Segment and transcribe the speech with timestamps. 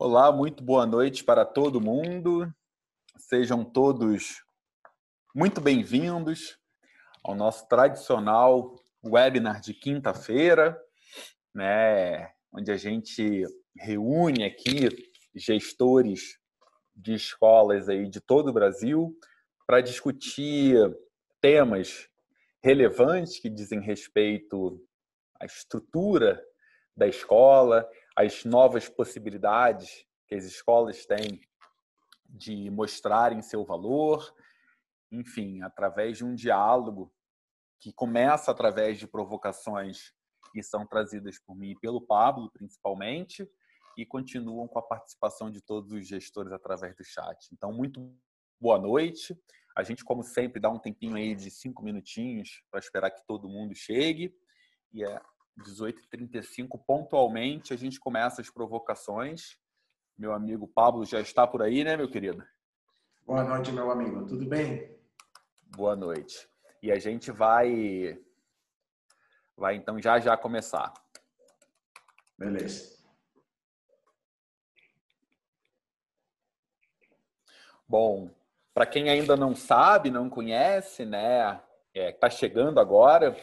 [0.00, 2.48] Olá, muito boa noite para todo mundo.
[3.16, 4.44] Sejam todos
[5.34, 6.56] muito bem-vindos
[7.24, 10.80] ao nosso tradicional webinar de quinta-feira,
[11.52, 13.42] né, onde a gente
[13.76, 14.88] reúne aqui
[15.34, 16.38] gestores
[16.94, 19.18] de escolas aí de todo o Brasil
[19.66, 20.76] para discutir
[21.40, 22.08] temas
[22.62, 24.80] relevantes que dizem respeito
[25.40, 26.40] à estrutura
[26.96, 27.84] da escola,
[28.18, 31.40] as novas possibilidades que as escolas têm
[32.28, 34.34] de mostrarem seu valor,
[35.12, 37.14] enfim, através de um diálogo
[37.78, 40.12] que começa através de provocações
[40.52, 43.48] que são trazidas por mim e pelo Pablo, principalmente,
[43.96, 47.48] e continuam com a participação de todos os gestores através do chat.
[47.52, 48.12] Então, muito
[48.60, 49.40] boa noite.
[49.76, 53.48] A gente, como sempre, dá um tempinho aí de cinco minutinhos para esperar que todo
[53.48, 54.34] mundo chegue.
[54.92, 55.20] E é
[55.58, 59.58] 18h35, pontualmente, a gente começa as provocações.
[60.16, 62.44] Meu amigo Pablo já está por aí, né, meu querido?
[63.26, 64.26] Boa noite, meu amigo.
[64.26, 64.96] Tudo bem?
[65.76, 66.48] Boa noite.
[66.82, 68.18] E a gente vai
[69.56, 70.92] vai então já já começar.
[72.38, 72.96] Beleza.
[77.86, 78.30] Bom,
[78.72, 81.60] para quem ainda não sabe, não conhece, né,
[81.94, 83.34] é, está chegando agora,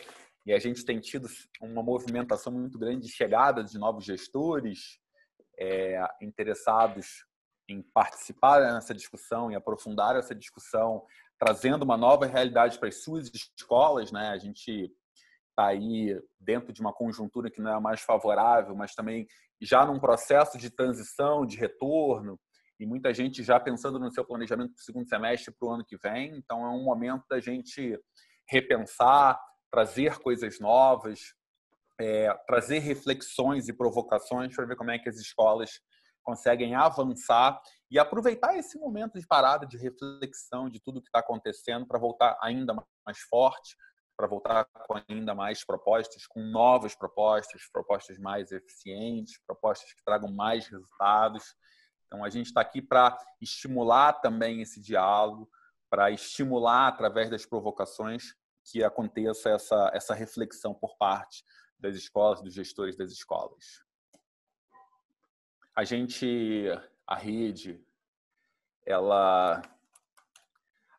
[0.45, 1.27] e a gente tem tido
[1.61, 4.99] uma movimentação muito grande de chegada de novos gestores
[5.57, 7.25] é, interessados
[7.67, 11.03] em participar nessa discussão e aprofundar essa discussão,
[11.39, 14.11] trazendo uma nova realidade para as suas escolas.
[14.11, 14.29] Né?
[14.29, 14.91] A gente
[15.49, 19.25] está aí dentro de uma conjuntura que não é a mais favorável, mas também
[19.59, 22.39] já num processo de transição, de retorno,
[22.79, 25.85] e muita gente já pensando no seu planejamento para o segundo semestre para o ano
[25.85, 26.35] que vem.
[26.37, 27.97] Então, é um momento da gente
[28.49, 29.39] repensar,
[29.75, 31.33] trazer coisas novas,
[31.99, 35.81] é, trazer reflexões e provocações para ver como é que as escolas
[36.23, 41.85] conseguem avançar e aproveitar esse momento de parada, de reflexão de tudo que está acontecendo
[41.85, 42.73] para voltar ainda
[43.05, 43.75] mais forte,
[44.15, 50.31] para voltar com ainda mais propostas, com novas propostas, propostas mais eficientes, propostas que tragam
[50.31, 51.53] mais resultados.
[52.07, 55.49] Então, a gente está aqui para estimular também esse diálogo,
[55.89, 58.33] para estimular através das provocações
[58.65, 61.43] que aconteça essa, essa reflexão por parte
[61.77, 63.83] das escolas, dos gestores das escolas.
[65.75, 66.65] A gente,
[67.05, 67.85] a rede,
[68.85, 69.61] ela,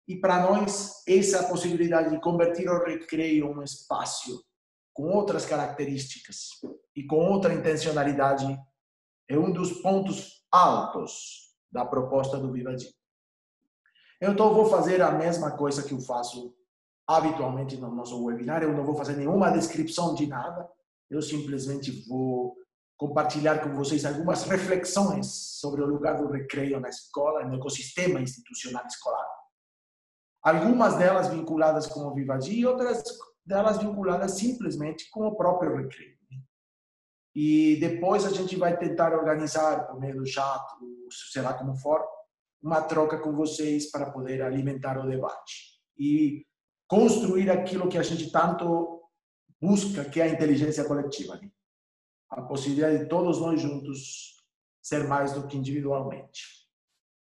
[0.08, 4.44] E para nós, essa possibilidade de convertir o recreio um espaço
[4.94, 6.60] com outras características
[6.96, 8.60] e com outra intencionalidade
[9.30, 12.92] é um dos pontos altos da proposta do Vivaji.
[14.20, 16.56] Então, vou fazer a mesma coisa que eu faço
[17.08, 18.64] habitualmente no nosso webinar.
[18.64, 20.68] Eu não vou fazer nenhuma descrição de nada.
[21.12, 22.61] Eu simplesmente vou
[23.02, 25.26] compartilhar com vocês algumas reflexões
[25.60, 29.28] sobre o lugar do recreio na escola, no ecossistema institucional escolar.
[30.44, 33.04] Algumas delas vinculadas com o Vivaji e outras
[33.44, 36.16] delas vinculadas simplesmente com o próprio recreio.
[37.34, 40.64] E depois a gente vai tentar organizar por meio do chat,
[41.32, 42.06] será como for,
[42.62, 46.46] uma troca com vocês para poder alimentar o debate e
[46.88, 49.02] construir aquilo que a gente tanto
[49.60, 51.36] busca, que é a inteligência coletiva.
[51.38, 51.50] Né?
[52.32, 54.38] A possibilidade de todos nós juntos
[54.82, 56.66] ser mais do que individualmente.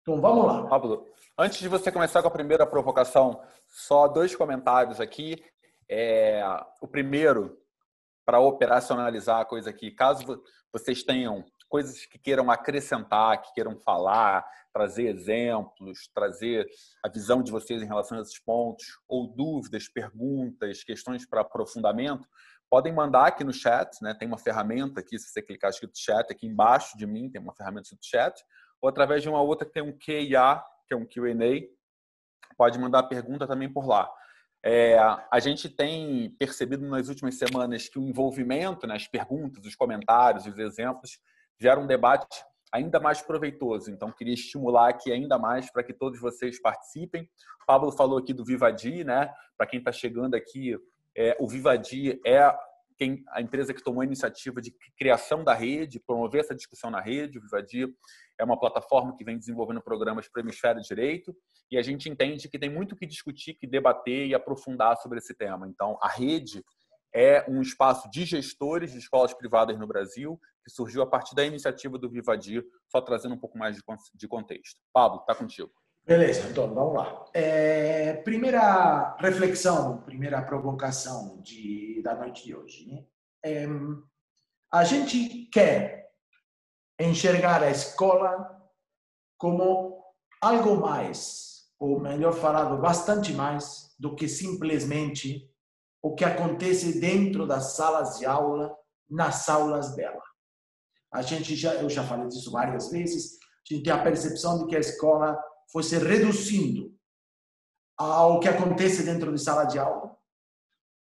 [0.02, 0.66] Então, vamos lá.
[0.68, 1.06] Pablo,
[1.36, 5.44] antes de você começar com a primeira provocação, só dois comentários aqui.
[5.88, 6.42] É,
[6.80, 7.58] o primeiro,
[8.24, 10.42] para operacionalizar a coisa aqui, caso
[10.72, 16.68] vocês tenham coisas que queiram acrescentar, que queiram falar, trazer exemplos, trazer
[17.02, 22.28] a visão de vocês em relação a esses pontos, ou dúvidas, perguntas, questões para aprofundamento,
[22.70, 24.14] podem mandar aqui no chat, né?
[24.14, 27.54] Tem uma ferramenta aqui, se você clicar escrito chat, aqui embaixo de mim tem uma
[27.54, 28.44] ferramenta escrito chat,
[28.80, 31.66] ou através de uma outra que tem um QA, que é um Q&A,
[32.56, 34.10] pode mandar pergunta também por lá.
[34.66, 39.76] É, a gente tem percebido nas últimas semanas que o envolvimento, né, as perguntas, os
[39.76, 41.18] comentários, os exemplos,
[41.60, 43.90] gera um debate ainda mais proveitoso.
[43.90, 47.22] Então, queria estimular aqui ainda mais para que todos vocês participem.
[47.62, 49.32] O Pablo falou aqui do Vivadi, né?
[49.56, 50.76] Para quem está chegando aqui,
[51.16, 52.54] é, o Vivadi é
[52.96, 57.00] quem, a empresa que tomou a iniciativa de criação da rede, promover essa discussão na
[57.00, 57.38] rede.
[57.38, 57.86] O Vivadi
[58.38, 61.34] é uma plataforma que vem desenvolvendo programas para o hemisfério direito
[61.70, 65.34] e a gente entende que tem muito que discutir, que debater e aprofundar sobre esse
[65.34, 65.68] tema.
[65.68, 66.64] Então, a rede
[67.12, 71.44] é um espaço de gestores de escolas privadas no Brasil, que surgiu a partir da
[71.44, 73.76] iniciativa do Vivadir, só trazendo um pouco mais
[74.14, 74.80] de contexto.
[74.92, 75.70] Pablo, está contigo.
[76.06, 77.24] Beleza, então vamos lá.
[77.32, 82.86] É, primeira reflexão, primeira provocação de, da noite de hoje.
[82.86, 83.04] Né?
[83.42, 83.66] É,
[84.70, 86.10] a gente quer
[87.00, 88.54] enxergar a escola
[89.38, 90.04] como
[90.42, 95.50] algo mais, ou melhor falado, bastante mais do que simplesmente
[96.02, 98.76] o que acontece dentro das salas de aula,
[99.08, 100.22] nas aulas dela.
[101.10, 104.66] A gente já, eu já falei disso várias vezes, a gente tem a percepção de
[104.66, 106.94] que a escola foi se reduzindo
[107.96, 110.16] ao que acontece dentro de sala de aula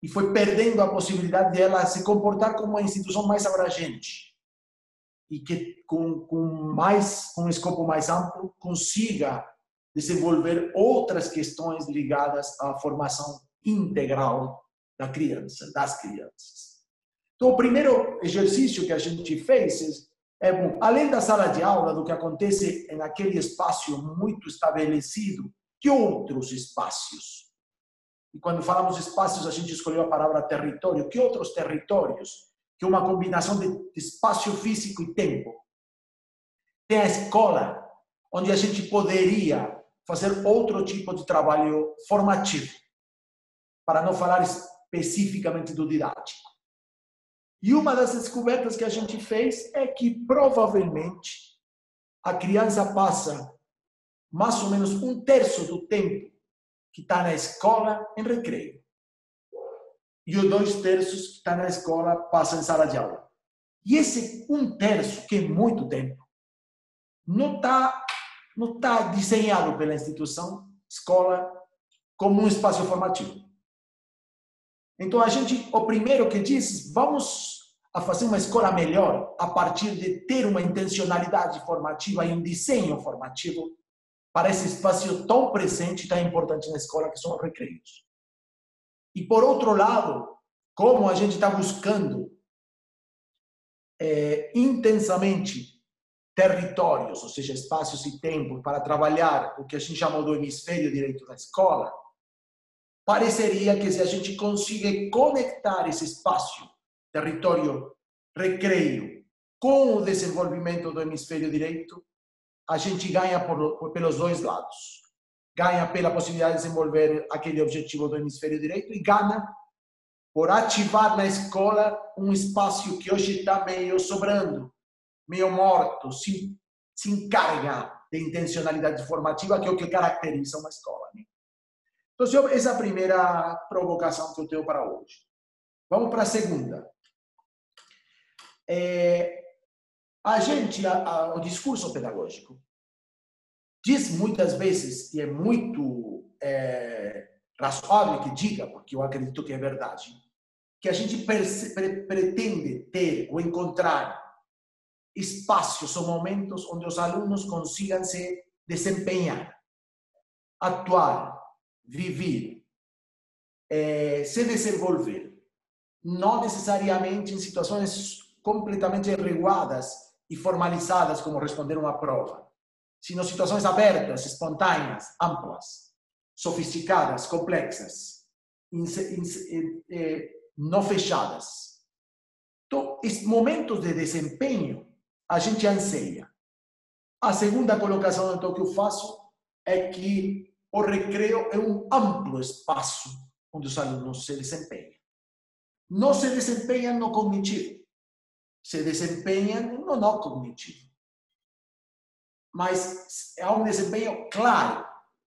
[0.03, 4.35] e foi perdendo a possibilidade de se comportar como uma instituição mais abrangente
[5.31, 9.49] e que com, com mais com um escopo mais amplo consiga
[9.95, 14.63] desenvolver outras questões ligadas à formação integral
[14.99, 16.83] da criança, das crianças.
[17.37, 20.11] Então, o primeiro exercício que a gente fez
[20.43, 25.89] é, bom, além da sala de aula, do que acontece naquele espaço muito estabelecido, que
[25.89, 27.53] outros espaços?
[28.35, 31.09] E quando falamos espaços, a gente escolheu a palavra território.
[31.09, 32.51] Que outros territórios?
[32.77, 35.55] Que uma combinação de espaço físico e tempo.
[36.89, 37.89] Tem a escola,
[38.33, 42.75] onde a gente poderia fazer outro tipo de trabalho formativo,
[43.87, 46.52] para não falar especificamente do didático.
[47.63, 51.59] E uma das descobertas que a gente fez é que provavelmente
[52.23, 53.53] a criança passa
[54.31, 56.33] mais ou menos um terço do tempo
[56.93, 58.83] que está na escola em recreio.
[60.27, 63.29] E os dois terços que está na escola passa em sala de aula.
[63.85, 66.23] E esse um terço, que é muito tempo,
[67.27, 68.05] não está
[68.57, 71.51] não tá desenhado pela instituição, escola,
[72.17, 73.42] como um espaço formativo.
[74.99, 77.63] Então a gente, o primeiro que diz, vamos
[77.95, 82.99] a fazer uma escola melhor a partir de ter uma intencionalidade formativa e um desenho
[83.01, 83.77] formativo
[84.33, 88.07] para esse espaço tão presente e tão importante na escola que são os recreios.
[89.15, 90.27] E por outro lado,
[90.75, 92.33] como a gente está buscando
[94.01, 95.81] é, intensamente
[96.35, 100.91] territórios, ou seja, espaços e tempos para trabalhar o que a gente chamou do hemisfério
[100.91, 101.93] direito da escola,
[103.05, 106.69] pareceria que se a gente conseguir conectar esse espaço,
[107.13, 107.95] território
[108.37, 109.25] recreio,
[109.61, 112.05] com o desenvolvimento do hemisfério direito,
[112.69, 115.03] a gente ganha por, por, pelos dois lados.
[115.57, 119.47] Ganha pela possibilidade de desenvolver aquele objetivo do hemisfério direito e ganha
[120.35, 124.73] por ativar na escola um espaço que hoje está meio sobrando,
[125.29, 126.57] meio morto, se,
[126.97, 131.07] se encarga de intencionalidade formativa, que é o que caracteriza uma escola.
[131.15, 131.23] Né?
[132.29, 135.17] Então, essa é a primeira provocação que eu tenho para hoje.
[135.91, 136.91] Vamos para a segunda.
[138.69, 139.43] É,
[140.25, 142.61] a gente, a, a, o discurso pedagógico,
[143.85, 147.29] diz muitas vezes, e é muito é,
[147.61, 150.15] razoável que diga, porque eu acredito que é verdade,
[150.81, 154.23] que a gente pre pretende ter ou encontrar
[155.15, 159.61] espaços ou momentos onde os alunos consigam se desempenhar,
[160.61, 161.42] atuar,
[161.85, 162.65] viver,
[163.71, 165.33] é, se desenvolver.
[166.05, 169.95] Não necessariamente em situações completamente reguladas
[170.29, 172.49] e formalizadas como responder uma prova,
[173.01, 175.93] sino situações abertas, espontâneas, amplas,
[176.35, 178.27] sofisticadas, complexas,
[179.91, 181.83] eh, não fechadas.
[182.67, 184.87] Então, momentos de desempenho
[185.29, 186.31] a gente anseia.
[187.21, 189.21] A segunda colocação então, que eu faço
[189.65, 193.11] é que o recreio é um amplo espaço
[193.53, 194.93] onde os alunos se desempenham.
[195.91, 197.85] Não se desempenham no cognitivo,
[198.65, 200.91] se desempenham no não cognitivo.
[202.55, 204.87] Mas há um desempenho claro,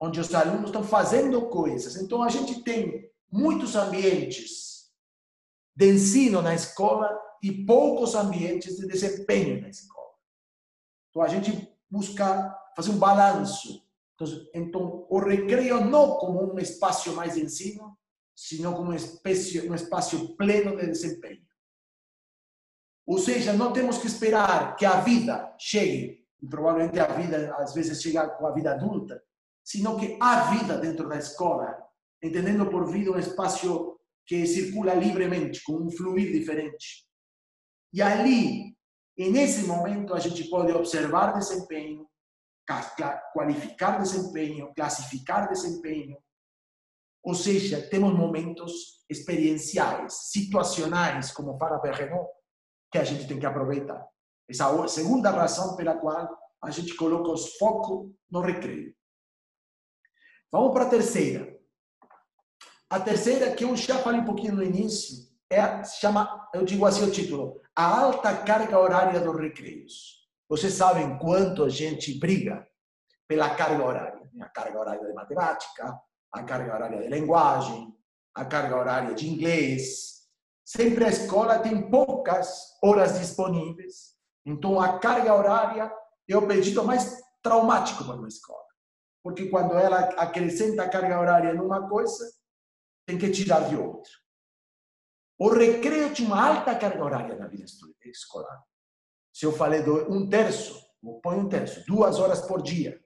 [0.01, 1.97] onde os alunos estão fazendo coisas.
[1.97, 4.91] Então, a gente tem muitos ambientes
[5.75, 10.13] de ensino na escola e poucos ambientes de desempenho na escola.
[11.09, 13.82] Então, a gente busca fazer um balanço.
[14.23, 17.97] Então, então o recreio não como espaço mais de ensino,
[18.35, 21.43] sino como um espaço, um espaço pleno de desempenho.
[23.07, 28.01] Ou seja, não temos que esperar que a vida chegue, provavelmente a vida às vezes
[28.01, 29.23] chega com a vida adulta,
[29.65, 31.77] sino que há vida dentro da escola,
[32.23, 37.07] entendendo por vida um espaço que circula livremente, com um fluir diferente.
[37.93, 38.77] E ali,
[39.19, 42.09] nesse momento, a gente pode observar desempenho,
[43.33, 46.17] qualificar desempenho, classificar desempenho.
[47.25, 52.29] Ou seja, temos momentos experienciais, situacionais, como fala Perrenot,
[52.91, 54.07] que a gente tem que aproveitar.
[54.49, 56.29] Essa é a segunda razão pela qual
[56.63, 58.95] a gente coloca os foco no recreio.
[60.51, 61.59] Vamos para a terceira.
[62.91, 67.05] A terceira, que eu já falei um pouquinho no início, é, chama, eu digo assim
[67.05, 70.22] o título, a alta carga horária dos recreios.
[70.53, 72.69] Vocês sabem quanto a gente briga
[73.27, 74.31] pela carga horária.
[74.39, 75.99] A carga horária de matemática,
[76.31, 77.97] a carga horária de linguagem,
[78.35, 80.29] a carga horária de inglês.
[80.63, 85.91] Sempre a escola tem poucas horas disponíveis, então a carga horária
[86.29, 88.67] é o pedido mais traumático para uma escola.
[89.23, 92.31] Porque quando ela acrescenta a carga horária numa coisa,
[93.07, 94.13] tem que tirar de outra.
[95.39, 97.65] O recreio tinha uma alta carga horária na vida
[98.05, 98.63] escolar.
[99.33, 100.85] Se eu falei de um terço,
[101.23, 103.03] põe um terço, duas horas por dia,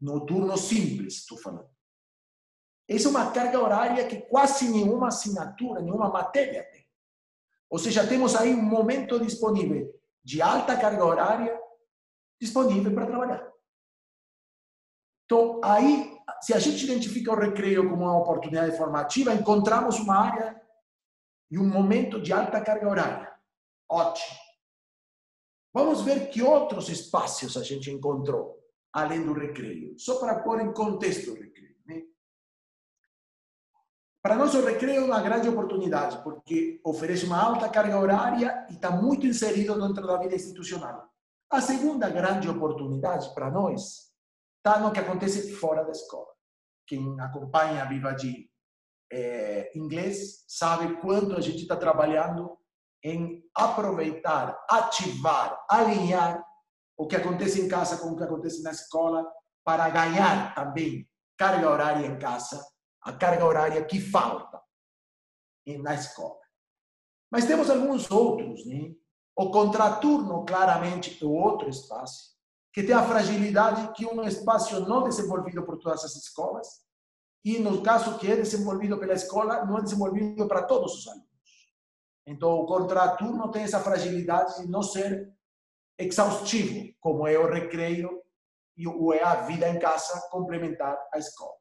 [0.00, 1.70] no turno simples, estou falando.
[2.88, 6.86] Essa é uma carga horária que quase nenhuma assinatura, nenhuma matéria tem.
[7.70, 11.58] Ou seja, temos aí um momento disponível de alta carga horária
[12.40, 13.52] disponível para trabalhar.
[15.24, 20.60] Então, aí, se a gente identifica o recreio como uma oportunidade formativa, encontramos uma área
[21.50, 23.32] e um momento de alta carga horária.
[23.88, 24.36] Ótimo.
[25.72, 28.58] Vamos ver que outros espaços a gente encontrou,
[28.92, 29.98] além do recreio.
[29.98, 31.76] Só para pôr em contexto o recreio.
[31.86, 32.02] Né?
[34.22, 38.74] Para nós, o recreio é uma grande oportunidade, porque oferece uma alta carga horária e
[38.74, 41.10] está muito inserido dentro da vida institucional.
[41.50, 44.12] A segunda grande oportunidade para nós
[44.58, 46.28] está no que acontece fora da escola.
[46.86, 48.50] Quem acompanha a Viva de
[49.10, 52.58] é, inglês sabe quanto a gente está trabalhando
[53.02, 56.44] em aproveitar, ativar, alinhar
[56.96, 59.26] o que acontece em casa com o que acontece na escola
[59.64, 62.64] para ganhar também carga horária em casa,
[63.02, 64.60] a carga horária que falta
[65.80, 66.38] na escola.
[67.30, 68.92] Mas temos alguns outros, né?
[69.34, 72.32] O contraturno, claramente, é outro espaço,
[72.72, 76.68] que tem a fragilidade que um espaço não desenvolvido por todas as escolas,
[77.44, 81.31] e no caso que é desenvolvido pela escola, não é desenvolvido para todos os alunos.
[82.26, 85.32] Então, o contraturno tem essa fragilidade de não ser
[85.98, 88.22] exaustivo, como é o recreio
[88.76, 91.54] e o é a vida em casa complementar à escola.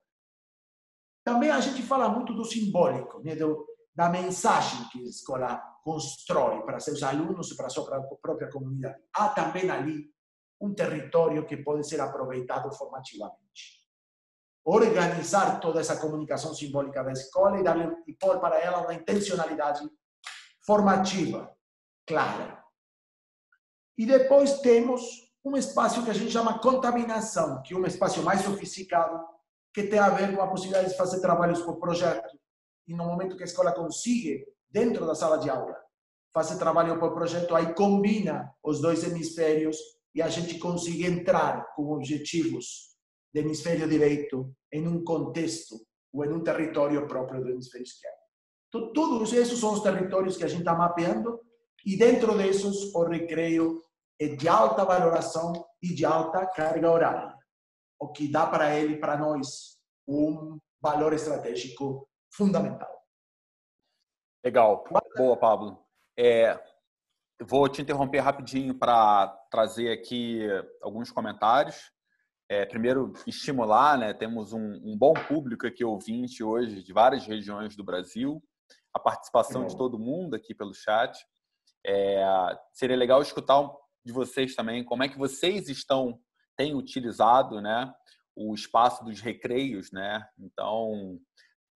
[1.24, 3.36] Também a gente fala muito do simbólico, né?
[3.36, 7.86] do, da mensagem que a escola constrói para seus alunos e para a sua
[8.21, 9.00] própria comunidade.
[9.13, 10.12] Há também ali
[10.60, 13.82] um território que pode ser aproveitado formativamente.
[14.63, 19.82] Organizar toda essa comunicação simbólica da escola e, darle, e pôr para ela uma intencionalidade
[20.65, 21.56] formativa,
[22.08, 22.63] clara.
[23.97, 25.02] E depois temos
[25.43, 29.19] um espaço que a gente chama contaminação, que é um espaço mais sofisticado,
[29.74, 32.38] que tem a ver com a possibilidade de fazer trabalhos por projeto.
[32.88, 35.76] E no momento que a escola consiga dentro da sala de aula,
[36.34, 39.78] fazer trabalho por projeto, aí combina os dois hemisférios
[40.13, 42.95] e a gente consegue entrar com objetivos
[43.34, 45.76] do hemisfério direito em um contexto
[46.13, 48.20] ou em um território próprio do hemisfério esquerdo.
[48.73, 51.41] Então, todos esses são os territórios que a gente está mapeando
[51.86, 53.84] e dentro desses o recreio
[54.17, 57.36] é de alta valoração e de alta carga horária,
[57.99, 62.89] o que dá para ele, para nós, um valor estratégico fundamental.
[64.43, 64.86] Legal.
[65.17, 65.84] Boa, Pablo.
[66.17, 66.57] É,
[67.41, 70.41] vou te interromper rapidinho para trazer aqui
[70.81, 71.91] alguns comentários.
[72.49, 74.13] É, primeiro, estimular, né?
[74.13, 78.41] Temos um, um, bom público aqui ouvinte hoje de várias regiões do Brasil,
[78.93, 81.17] a participação de todo mundo aqui pelo chat.
[81.86, 82.23] É,
[82.73, 83.69] seria legal escutar
[84.05, 86.19] de vocês também como é que vocês estão
[86.55, 87.91] têm utilizado, né?
[88.36, 90.25] O espaço dos recreios, né?
[90.38, 91.19] Então,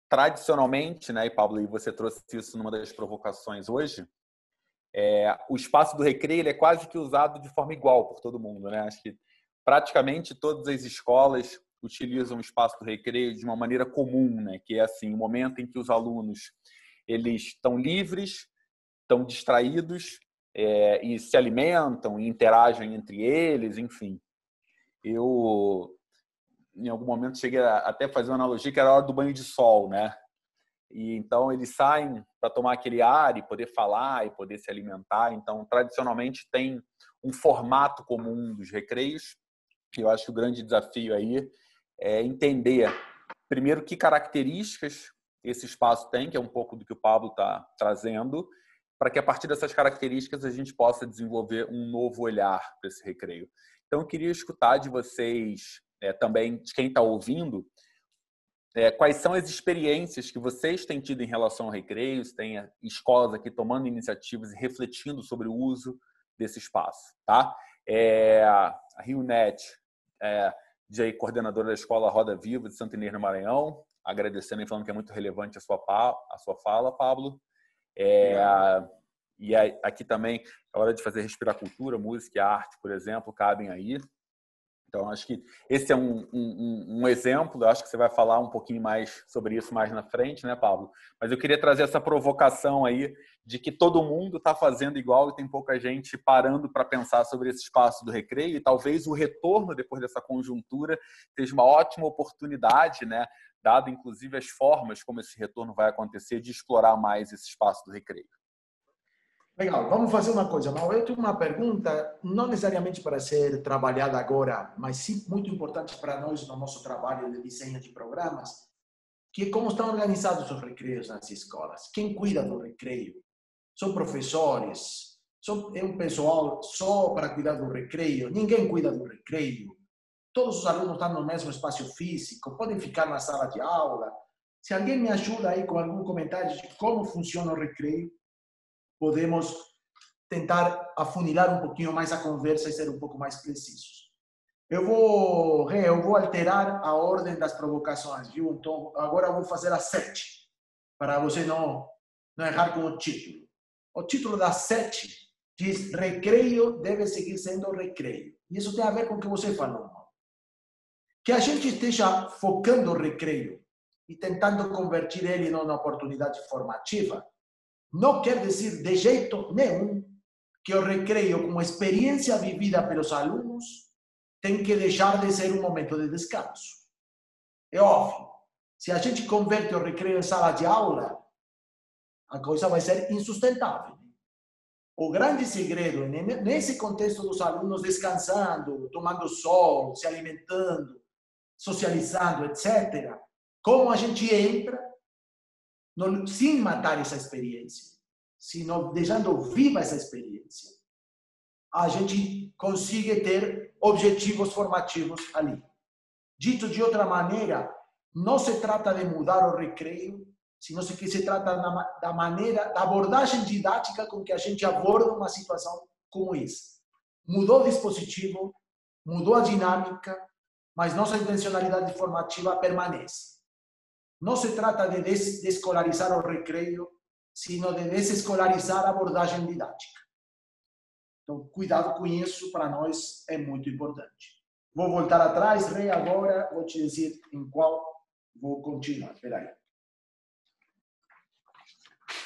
[0.10, 4.06] tradicionalmente, né, e Pablo, e você trouxe isso numa das provocações hoje,
[4.94, 8.70] é, o espaço do recreio é quase que usado de forma igual por todo mundo,
[8.70, 8.82] né?
[8.82, 9.18] Acho que
[9.64, 14.60] praticamente todas as escolas utilizam o espaço do recreio de uma maneira comum, né?
[14.66, 16.52] Que é assim, o momento em que os alunos
[17.12, 18.48] eles estão livres,
[19.02, 20.20] estão distraídos
[20.56, 24.20] é, e se alimentam e interagem entre eles, enfim.
[25.04, 25.96] Eu
[26.76, 29.34] em algum momento cheguei a até fazer uma analogia que era a hora do banho
[29.34, 30.16] de sol, né?
[30.90, 35.34] E então eles saem para tomar aquele ar e poder falar e poder se alimentar.
[35.34, 36.82] Então, tradicionalmente tem
[37.24, 39.38] um formato comum dos recreios.
[39.98, 41.50] Eu acho que o grande desafio aí
[42.00, 42.90] é entender
[43.50, 45.12] primeiro que características
[45.44, 48.48] esse espaço tem, que é um pouco do que o Pablo está trazendo,
[49.00, 53.04] para que a partir dessas características a gente possa desenvolver um novo olhar para esse
[53.04, 53.50] recreio.
[53.88, 57.66] Então, eu queria escutar de vocês é, também de quem está ouvindo,
[58.76, 62.64] é, quais são as experiências que vocês têm tido em relação ao recreio, se tem
[62.82, 66.00] escolas aqui tomando iniciativas e refletindo sobre o uso
[66.38, 67.54] desse espaço, tá?
[67.88, 69.62] É, a RioNet,
[70.22, 70.54] é,
[70.90, 74.92] de coordenadora da Escola Roda Viva de Santo Inês no Maranhão, agradecendo e falando que
[74.92, 77.40] é muito relevante a sua, a sua fala, Pablo.
[77.98, 78.36] É,
[79.40, 83.70] e aqui também, a hora de fazer respirar cultura, música e arte, por exemplo, cabem
[83.70, 83.98] aí.
[84.94, 87.64] Então, acho que esse é um, um, um, exemplo.
[87.64, 90.54] Eu acho que você vai falar um pouquinho mais sobre isso mais na frente, né,
[90.54, 90.92] Pablo?
[91.20, 95.36] Mas eu queria trazer essa provocação aí de que todo mundo está fazendo igual e
[95.36, 98.58] tem pouca gente parando para pensar sobre esse espaço do recreio.
[98.58, 101.00] E talvez o retorno depois dessa conjuntura
[101.40, 103.26] seja uma ótima oportunidade, né?
[103.64, 107.94] Dado inclusive as formas como esse retorno vai acontecer, de explorar mais esse espaço do
[107.94, 108.28] recreio.
[109.58, 110.98] Legal, vamos fazer uma coisa, Mauro.
[110.98, 116.20] Eu tenho uma pergunta, não necessariamente para ser trabalhada agora, mas sim muito importante para
[116.22, 118.50] nós no nosso trabalho de desenho de programas,
[119.32, 121.90] que é como estão organizados os recreios nas escolas.
[121.94, 123.14] Quem cuida do recreio?
[123.78, 125.12] São professores?
[125.76, 128.30] É um pessoal só para cuidar do recreio?
[128.30, 129.76] Ninguém cuida do recreio?
[130.34, 132.56] Todos os alunos estão no mesmo espaço físico?
[132.56, 134.12] Podem ficar na sala de aula?
[134.62, 138.12] Se alguém me ajuda aí com algum comentário de como funciona o recreio,
[139.02, 139.52] podemos
[140.30, 144.12] tentar afunilar um pouquinho mais a conversa e ser um pouco mais precisos.
[144.70, 148.54] Eu vou, eu vou alterar a ordem das provocações, viu?
[148.54, 150.48] Então, agora eu vou fazer a sete,
[151.00, 151.90] para você não,
[152.38, 153.48] não errar com o título.
[153.92, 158.38] O título da sete diz: recreio deve seguir sendo recreio.
[158.52, 159.90] E isso tem a ver com o que você falou.
[161.26, 163.66] Que a gente esteja focando o recreio
[164.08, 167.26] e tentando convertir ele numa oportunidade formativa,
[167.92, 170.04] não quer dizer de jeito nenhum
[170.64, 173.92] que o recreio, como experiência vivida pelos alunos,
[174.42, 176.82] tem que deixar de ser um momento de descanso.
[177.72, 178.30] É óbvio.
[178.78, 181.18] Se a gente converte o recreio em sala de aula,
[182.30, 183.98] a coisa vai ser insustentável.
[184.98, 191.02] O grande segredo, nesse contexto dos alunos descansando, tomando sol, se alimentando,
[191.58, 193.18] socializando, etc.,
[193.64, 194.80] como a gente entra
[195.96, 197.92] não, sem matar essa experiência,
[198.38, 200.70] sino deixando viva essa experiência,
[201.74, 205.64] a gente consiga ter objetivos formativos ali.
[206.38, 207.74] Dito de outra maneira,
[208.14, 210.28] não se trata de mudar o recreio,
[210.60, 211.56] sino que se trata
[212.02, 216.80] da maneira, da abordagem didática com que a gente aborda uma situação como essa.
[217.28, 218.54] Mudou o dispositivo,
[219.06, 220.16] mudou a dinâmica,
[220.76, 223.41] mas nossa intencionalidade formativa permanece.
[224.22, 226.88] Não se trata de desescolarizar o recreio,
[227.34, 230.00] sino de desescolarizar a abordagem didática.
[231.24, 234.42] Então, cuidado com isso, para nós é muito importante.
[234.76, 237.84] Vou voltar atrás, Rei, agora vou te dizer em qual
[238.40, 239.14] vou continuar.
[239.14, 239.50] Espera aí.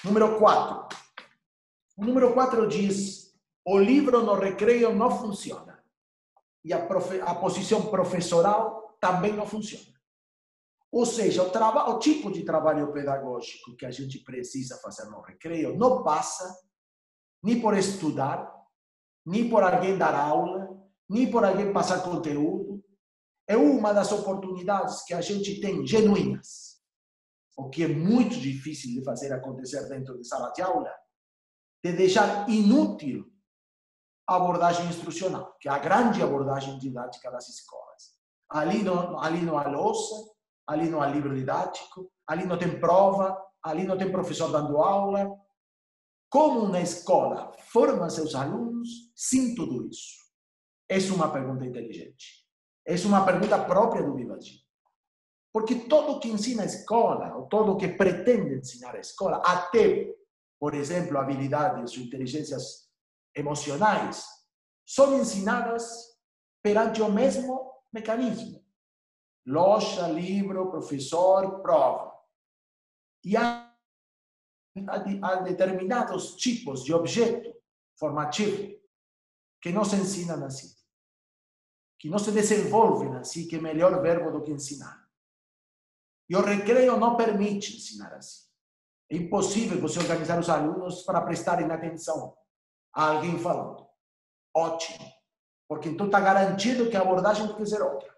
[0.04, 0.98] Número 4.
[1.98, 3.34] O número 4 diz:
[3.66, 5.84] o livro no recreio não funciona.
[6.64, 9.95] E a, profe, a posição professoral também não funciona.
[10.96, 15.76] Ou seja, o, o tipo de trabalho pedagógico que a gente precisa fazer no recreio
[15.76, 16.58] não passa
[17.44, 18.50] nem por estudar,
[19.26, 20.70] nem por alguém dar aula,
[21.10, 22.82] nem por alguém passar conteúdo.
[23.46, 26.82] É uma das oportunidades que a gente tem genuínas,
[27.58, 30.96] o que é muito difícil de fazer acontecer dentro de sala de aula,
[31.84, 33.30] de deixar inútil
[34.26, 38.16] a abordagem instrucional, que é a grande abordagem didática das escolas.
[38.50, 40.35] Ali no, ali no a louça,
[40.68, 45.32] ali não há livro didático, ali não tem prova, ali não tem professor dando aula.
[46.30, 50.26] Como uma escola forma seus alunos sem tudo isso?
[50.90, 52.46] Essa é uma pergunta inteligente.
[52.86, 54.60] Essa é uma pergunta própria do Vivadim.
[55.54, 60.14] Porque todo que ensina a escola, ou todo que pretende ensinar a escola, até,
[60.60, 62.90] por exemplo, habilidades ou inteligências
[63.34, 64.26] emocionais,
[64.86, 66.16] são ensinadas
[66.62, 68.55] perante o mesmo mecanismo
[69.46, 72.14] loja, livro, professor, prova.
[73.24, 73.74] E há,
[75.22, 77.54] há determinados tipos de objeto
[77.98, 78.76] formativo
[79.62, 80.76] que não se ensinam assim,
[82.00, 85.06] que não se desenvolvem assim, que é melhor verbo do que ensinar.
[86.30, 88.46] E o recreio não permite ensinar assim.
[89.10, 92.36] É impossível você organizar os alunos para prestarem atenção
[92.94, 93.88] a alguém falando.
[94.56, 95.06] Ótimo.
[95.68, 98.15] Porque então está garantido que a abordagem tem que ser outra.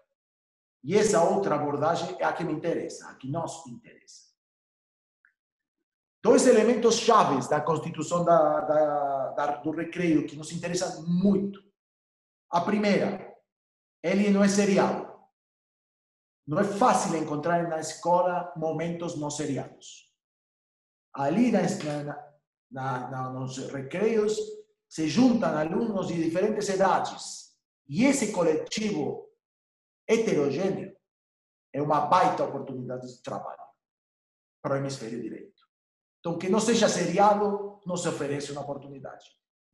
[0.88, 4.28] E essa outra abordagem é a que me interessa, a que nos interessa.
[6.24, 11.62] Dois elementos chaves da constituição da, da, da, do recreio que nos interessam muito.
[12.48, 13.36] A primeira,
[14.02, 15.06] ele não é seriado.
[16.46, 20.10] Não é fácil encontrar na escola momentos não seriados.
[21.12, 21.60] Ali na,
[22.70, 24.38] na, na, nos recreios
[24.88, 27.54] se juntam alunos de diferentes idades.
[27.86, 29.27] E esse coletivo
[30.08, 30.96] heterogêneo,
[31.72, 33.58] é uma baita oportunidade de trabalho
[34.62, 35.62] para o hemisfério direito.
[36.20, 39.26] Então, que não seja seriado, não se oferece uma oportunidade.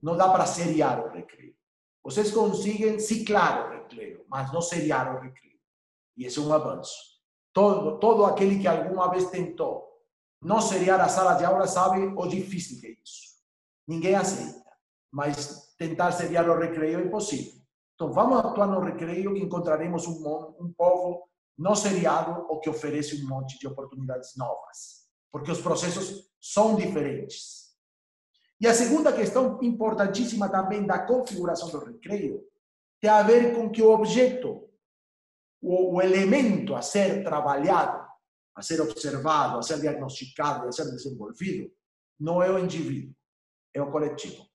[0.03, 1.55] Não dá para seriar o recreio.
[2.03, 5.59] Vocês conseguem ciclar o recreio, mas não seriar o recreio.
[6.17, 6.95] E esse é um avanço.
[7.53, 9.85] Todo, todo aquele que alguma vez tentou
[10.45, 13.35] não seriar a sala de aula sabe o difícil que é isso.
[13.89, 14.63] Ninguém aceita.
[15.11, 17.64] Mas tentar seriar o recreio é impossível.
[17.95, 23.23] Então, vamos atuar no recreio que encontraremos um, um povo não seriado ou que oferece
[23.23, 25.05] um monte de oportunidades novas.
[25.31, 27.65] Porque os processos são diferentes.
[28.61, 32.43] E a segunda questão importantíssima também da configuração do recreio
[33.01, 34.69] tem a ver com que o objeto,
[35.61, 38.05] o, o elemento a ser trabalhado,
[38.55, 41.71] a ser observado, a ser diagnosticado, a ser desenvolvido,
[42.19, 43.15] não é o indivíduo,
[43.75, 44.47] é o coletivo.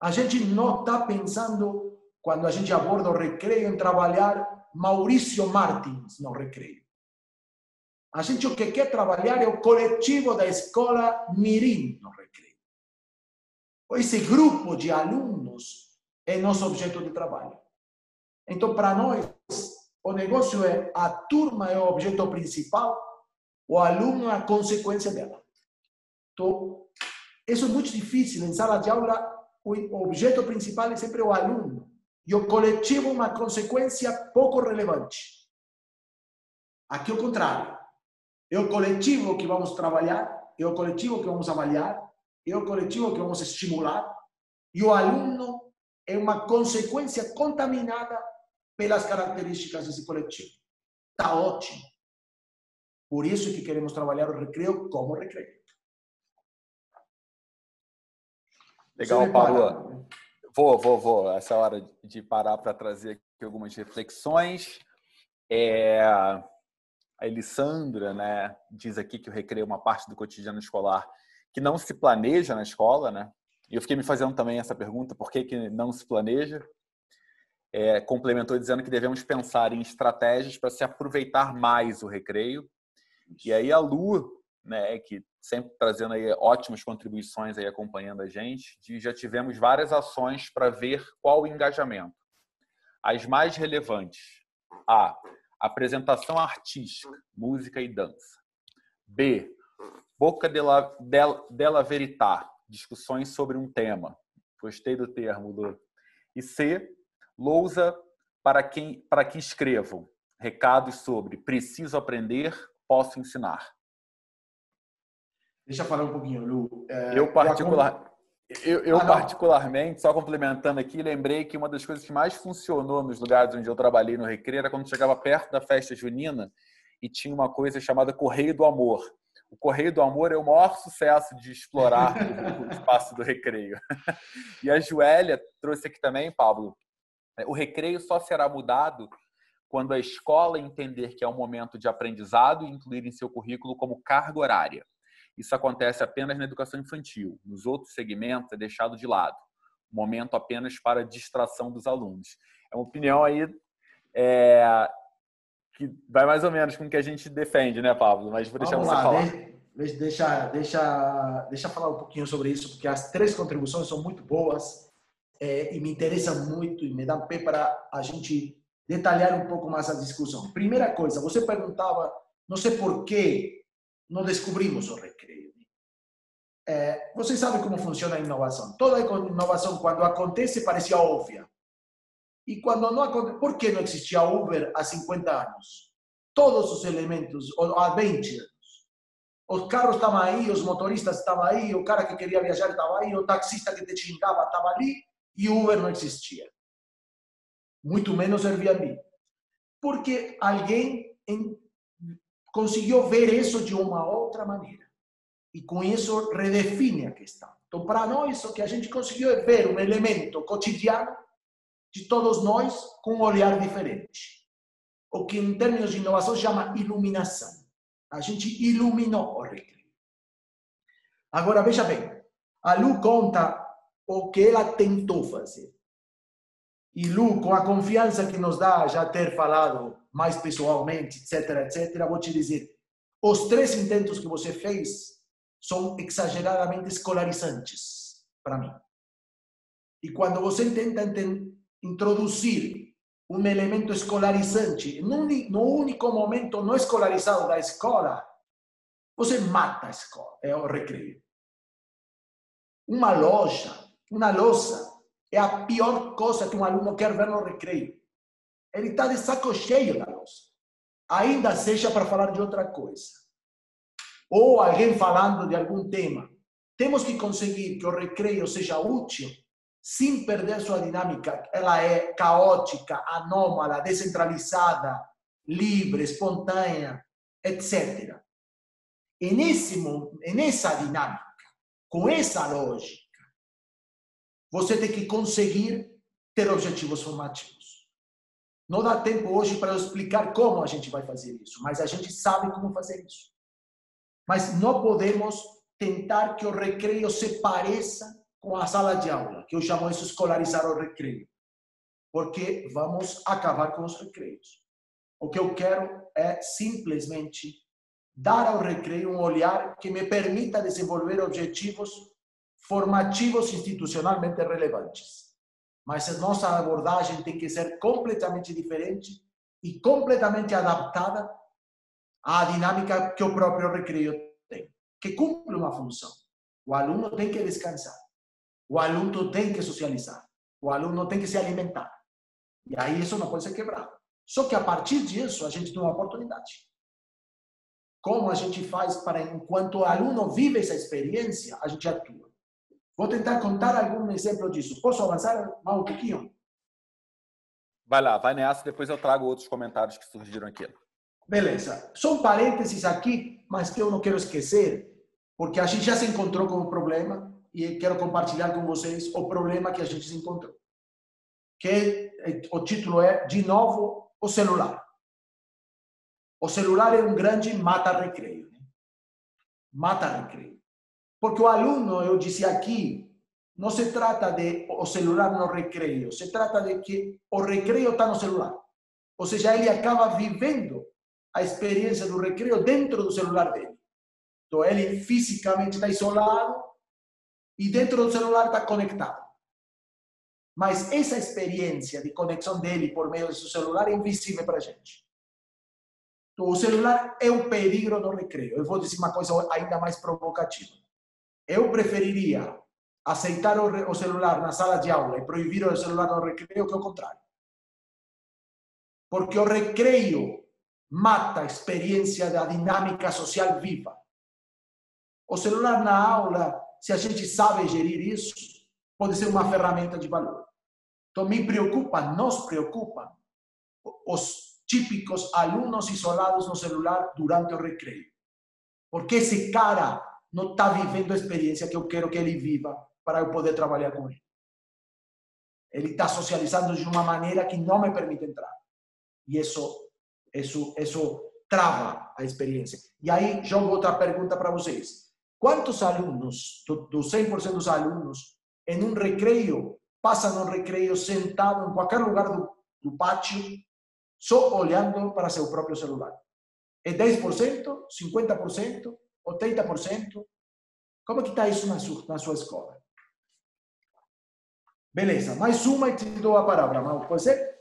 [0.00, 1.87] A gente não está pensando,
[2.28, 6.84] quando a gente aborda o recreio, em trabalhar Maurício Martins no recreio.
[8.14, 12.54] A gente o que quer trabalhar é o coletivo da escola Mirim no recreio.
[13.92, 15.88] Esse grupo de alunos
[16.26, 17.58] é nosso objeto de trabalho.
[18.46, 19.26] Então, para nós,
[20.04, 22.94] o negócio é a turma é o objeto principal,
[23.66, 25.42] o aluno é a consequência dela.
[26.34, 26.84] Então,
[27.48, 28.44] isso é muito difícil.
[28.44, 31.87] Em sala de aula, o objeto principal é sempre o aluno.
[32.28, 35.48] E o coletivo uma consequência pouco relevante.
[36.86, 37.78] Aqui o contrário.
[38.50, 41.98] É o coletivo que vamos trabalhar, é o coletivo que vamos avaliar,
[42.46, 44.14] é o coletivo que vamos estimular,
[44.74, 45.72] e o aluno
[46.06, 48.22] é uma consequência contaminada
[48.76, 50.50] pelas características desse coletivo.
[51.12, 51.82] Está ótimo.
[53.08, 55.58] Por isso que queremos trabalhar o recreio como recreio.
[58.96, 60.06] Legal, Paulo.
[60.58, 61.32] Vou, vou, vou.
[61.36, 64.80] Essa é a hora de parar para trazer aqui algumas reflexões.
[65.48, 66.42] É, a
[67.22, 71.08] Elissandra né, diz aqui que o recreio é uma parte do cotidiano escolar
[71.54, 73.30] que não se planeja na escola, né?
[73.70, 76.60] E eu fiquei me fazendo também essa pergunta, por que, que não se planeja?
[77.72, 82.68] é, complementou dizendo que devemos pensar em estratégias para se aproveitar mais o recreio.
[83.44, 84.37] E aí a Lu,
[84.68, 89.92] né, que sempre trazendo aí ótimas contribuições aí acompanhando a gente, de, já tivemos várias
[89.92, 92.14] ações para ver qual o engajamento.
[93.02, 94.20] As mais relevantes:
[94.88, 95.16] A.
[95.60, 98.38] Apresentação artística, música e dança.
[99.04, 99.50] B.
[100.16, 100.96] Boca della,
[101.50, 104.16] della, verità, discussões sobre um tema.
[104.60, 105.80] Gostei do termo, Lu.
[106.36, 106.88] E C
[107.36, 107.96] Lousa
[108.42, 110.08] para quem para que escrevam
[110.40, 112.54] recados sobre preciso aprender,
[112.86, 113.72] posso ensinar.
[115.68, 116.86] Deixa eu falar um pouquinho, Lu.
[116.88, 118.08] É, eu particular
[118.64, 123.02] eu, eu ah, particularmente, só complementando aqui, lembrei que uma das coisas que mais funcionou
[123.02, 126.50] nos lugares onde eu trabalhei no Recreio era quando chegava perto da festa junina
[127.02, 129.02] e tinha uma coisa chamada Correio do Amor.
[129.50, 132.14] O Correio do Amor é o maior sucesso de explorar
[132.58, 133.78] o espaço do Recreio.
[134.64, 136.74] E a Joélia trouxe aqui também, Pablo,
[137.38, 139.08] é, o recreio só será mudado
[139.68, 143.76] quando a escola entender que é um momento de aprendizado e incluir em seu currículo
[143.76, 144.84] como carga horária.
[145.38, 147.38] Isso acontece apenas na educação infantil.
[147.44, 149.36] Nos outros segmentos é deixado de lado.
[149.90, 152.36] Momento apenas para distração dos alunos.
[152.72, 153.48] É uma opinião aí
[154.14, 154.90] é,
[155.74, 158.32] que vai mais ou menos com o que a gente defende, né, Pablo?
[158.32, 159.48] Mas vou deixar Vamos você lá, falar.
[159.76, 164.92] Deixa, deixa, deixa falar um pouquinho sobre isso, porque as três contribuições são muito boas
[165.40, 169.70] é, e me interessa muito e me dá pé para a gente detalhar um pouco
[169.70, 170.52] mais a discussão.
[170.52, 172.12] Primeira coisa, você perguntava,
[172.48, 173.57] não sei por que
[174.08, 175.52] não descobrimos o recreio.
[176.66, 178.76] É, você sabe como funciona a inovação.
[178.76, 181.48] Toda inovação, quando acontece, parecia óbvia.
[182.46, 185.92] E quando não acontece, por que não existia Uber há 50 anos?
[186.34, 188.48] Todos os elementos, há 20 anos.
[189.50, 193.14] Os carros estavam aí, os motoristas estavam aí, o cara que queria viajar estava aí,
[193.14, 195.02] o taxista que te xingava estava ali,
[195.36, 196.50] e Uber não existia.
[197.82, 199.00] Muito menos Airbnb.
[199.80, 201.16] Porque alguém
[202.58, 204.84] conseguiu ver isso de uma outra maneira.
[205.54, 207.48] E com isso redefine a questão.
[207.68, 211.16] Então, para nós, o que a gente conseguiu é ver um elemento cotidiano
[211.92, 214.44] de todos nós com um olhar diferente.
[215.08, 217.64] O que, em termos de inovação, chama iluminação.
[218.10, 219.86] A gente iluminou o recreio.
[221.30, 222.10] Agora, veja bem.
[222.60, 223.64] A Lu conta
[224.04, 225.72] o que ela tentou fazer.
[226.98, 231.96] E Lu, com a confiança que nos dá já ter falado mais pessoalmente, etc, etc,
[232.08, 232.68] vou te dizer,
[233.22, 235.22] os três intentos que você fez
[235.62, 238.72] são exageradamente escolarizantes para mim.
[240.02, 241.04] E quando você tenta
[241.80, 242.92] introduzir
[243.30, 248.28] um elemento escolarizante no único momento não escolarizado da escola,
[249.16, 251.22] você mata a escola, é o recreio.
[252.88, 254.97] Uma loja uma louça
[255.32, 257.94] é a pior coisa que um aluno quer ver no recreio.
[258.74, 260.48] Ele está de saco cheio da louça.
[261.08, 263.04] Ainda seja para falar de outra coisa.
[264.30, 266.28] Ou alguém falando de algum tema.
[266.76, 269.28] Temos que conseguir que o recreio seja útil
[269.82, 271.48] sem perder sua dinâmica.
[271.52, 275.02] Ela é caótica, anômala, descentralizada,
[275.46, 277.04] livre, espontânea,
[277.42, 278.20] etc.
[279.20, 279.82] E nesse,
[280.34, 281.24] nessa dinâmica,
[281.88, 283.07] com essa lógica,
[284.50, 285.90] você tem que conseguir
[286.34, 287.88] ter objetivos formativos.
[288.68, 291.86] Não dá tempo hoje para eu explicar como a gente vai fazer isso, mas a
[291.86, 293.32] gente sabe como fazer isso.
[294.26, 295.42] Mas não podemos
[295.78, 300.04] tentar que o recreio se pareça com a sala de aula, que eu chamo isso
[300.04, 301.26] escolarizar o recreio,
[302.12, 304.62] porque vamos acabar com os recreios.
[305.20, 307.54] O que eu quero é simplesmente
[308.16, 311.90] dar ao recreio um olhar que me permita desenvolver objetivos
[312.68, 315.28] formativos institucionalmente relevantes.
[315.86, 319.26] Mas a nossa abordagem tem que ser completamente diferente
[319.62, 321.28] e completamente adaptada
[322.22, 324.12] à dinâmica que o próprio recreio
[324.48, 326.10] tem, que cumpre uma função.
[326.66, 327.96] O aluno tem que descansar,
[328.68, 330.28] o aluno tem que socializar,
[330.60, 331.90] o aluno tem que se alimentar.
[332.66, 333.90] E aí isso não pode ser quebrado.
[334.26, 336.68] Só que a partir disso a gente tem uma oportunidade.
[338.02, 342.27] Como a gente faz para, enquanto o aluno vive essa experiência, a gente atua.
[342.98, 344.82] Vou tentar contar algum exemplo disso.
[344.82, 346.34] Posso avançar mais um pouquinho?
[347.86, 350.68] Vai lá, vai nessa, depois eu trago outros comentários que surgiram aqui.
[351.28, 351.92] Beleza.
[351.94, 354.92] São parênteses aqui, mas que eu não quero esquecer,
[355.36, 359.28] porque a gente já se encontrou com o problema e quero compartilhar com vocês o
[359.28, 360.52] problema que a gente se encontrou.
[361.60, 362.10] Que
[362.50, 364.84] o título é, de novo, o celular.
[366.40, 368.50] O celular é um grande mata-recreio.
[368.50, 368.60] Né?
[369.72, 370.57] Mata-recreio.
[371.20, 373.08] Porque o aluno, eu disse aqui,
[373.56, 378.06] não se trata de o celular no recreio, se trata de que o recreio está
[378.06, 378.56] no celular.
[379.18, 380.86] Ou seja, ele acaba vivendo
[381.34, 383.76] a experiência do recreio dentro do celular dele.
[384.46, 386.62] Então, ele fisicamente está isolado
[387.58, 389.26] e dentro do celular está conectado.
[390.56, 394.60] Mas essa experiência de conexão dele por meio do seu celular é invisível para a
[394.60, 395.04] gente.
[396.32, 398.56] Então, o celular é um perigo no recreio.
[398.56, 400.72] Eu vou dizer uma coisa ainda mais provocativa.
[401.48, 402.60] Eu preferiria
[403.02, 406.80] aceitar o celular na sala de aula e proibir o celular no recreio que o
[406.80, 407.18] contrário.
[409.10, 410.46] Porque o recreio
[410.90, 413.96] mata a experiência da dinâmica social viva.
[415.26, 418.34] O celular na aula, se a gente sabe gerir isso,
[418.98, 420.46] pode ser uma ferramenta de valor.
[421.10, 423.16] Então, me preocupa, nos preocupa
[424.06, 428.04] os típicos alunos isolados no celular durante o recreio.
[428.90, 433.20] Porque esse cara não está vivendo a experiência que eu quero que ele viva para
[433.20, 434.22] eu poder trabalhar com ele.
[435.72, 438.52] Ele está socializando de uma maneira que não me permite entrar.
[439.26, 439.90] E isso,
[440.34, 442.78] isso, isso trava a experiência.
[443.02, 445.08] E aí, jogo outra pergunta para vocês.
[445.38, 448.36] Quantos alunos, dos 100% dos alunos,
[448.66, 452.50] em um recreio, passa no recreio sentado em qualquer lugar do,
[452.82, 453.42] do pátio,
[454.18, 456.12] só olhando para seu próprio celular.
[456.84, 457.64] É 10%,
[458.02, 458.96] 50%,
[459.28, 460.24] 80%?
[461.06, 462.78] Como que está isso na sua, na sua escola?
[464.92, 467.58] Beleza, mais uma e te dou a palavra, Mauro, pode ser?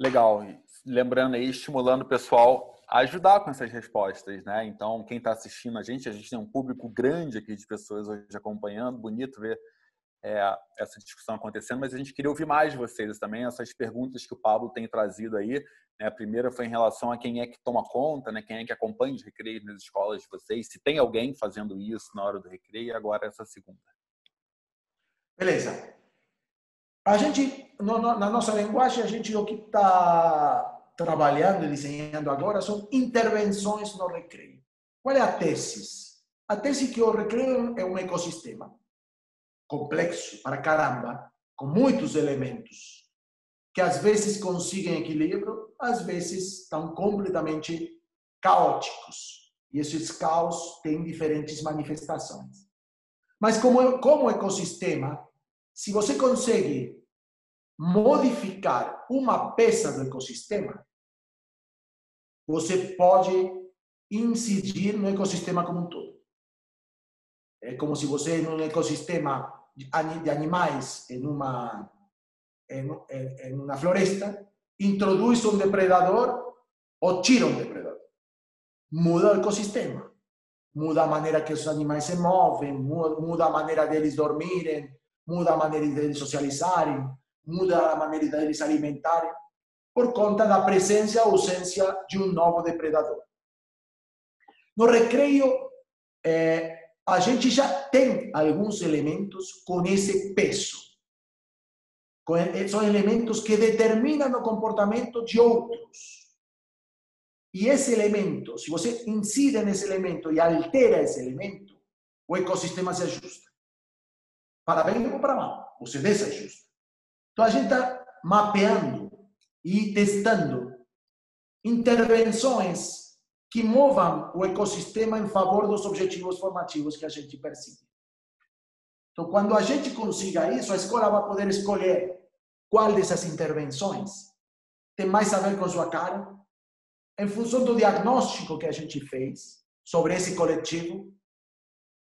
[0.00, 0.42] Legal.
[0.86, 4.64] Lembrando aí, estimulando o pessoal a ajudar com essas respostas, né?
[4.64, 8.08] Então, quem está assistindo a gente, a gente tem um público grande aqui de pessoas
[8.08, 9.58] hoje acompanhando, bonito ver
[10.22, 14.26] é, essa discussão acontecendo, mas a gente queria ouvir mais de vocês também, essas perguntas
[14.26, 15.64] que o Pablo tem trazido aí.
[16.00, 16.06] Né?
[16.06, 18.42] A primeira foi em relação a quem é que toma conta, né?
[18.42, 22.10] quem é que acompanha os recreios nas escolas de vocês, se tem alguém fazendo isso
[22.14, 23.78] na hora do recreio, e agora essa segunda.
[25.38, 25.94] Beleza.
[27.06, 32.28] A gente, no, no, na nossa linguagem, a gente o que está trabalhando e desenhando
[32.28, 34.60] agora são intervenções no recreio.
[35.00, 35.80] Qual é a tese?
[36.48, 38.76] A tese é que o recreio é um ecossistema
[39.68, 43.06] complexo para caramba, com muitos elementos,
[43.74, 47.96] que às vezes conseguem equilíbrio, às vezes estão completamente
[48.40, 49.52] caóticos.
[49.72, 52.66] E esses caos têm diferentes manifestações.
[53.38, 55.24] Mas como, como ecossistema,
[55.74, 56.98] se você consegue
[57.78, 60.84] modificar uma peça do ecossistema,
[62.46, 63.30] você pode
[64.10, 66.18] incidir no ecossistema como um todo.
[67.62, 69.57] É como se você, num ecossistema
[70.22, 71.90] de animais em uma,
[72.68, 74.46] em, em floresta,
[74.78, 76.54] introduz um depredador
[77.00, 77.98] ou tira um depredador.
[78.90, 80.10] Muda o ecossistema.
[80.74, 84.88] Muda a maneira que os animais se movem, muda a maneira deles dormirem,
[85.26, 87.08] muda a maneira deles socializarem,
[87.44, 89.30] muda a maneira deles alimentarem,
[89.94, 93.20] por conta da presença ou ausência de um novo depredador.
[94.76, 95.52] No recreio,
[96.24, 96.77] é,
[97.08, 100.76] a gente já tem alguns elementos com esse peso.
[102.68, 106.28] São elementos que determinam o comportamento de outros.
[107.54, 111.80] E esse elemento, se você incide nesse elemento e altera esse elemento,
[112.28, 113.48] o ecossistema se ajusta.
[114.66, 116.68] Para bem ou para mal, se desajusta.
[117.32, 119.10] Então a gente está mapeando
[119.64, 120.76] e testando
[121.64, 123.07] intervenções
[123.50, 127.88] que movam o ecossistema em favor dos objetivos formativos que a gente persegue.
[129.12, 132.16] Então, quando a gente consiga isso, a escola vai poder escolher
[132.70, 134.28] qual dessas intervenções
[134.94, 136.28] tem mais a ver com sua cara,
[137.18, 141.12] em função do diagnóstico que a gente fez sobre esse coletivo.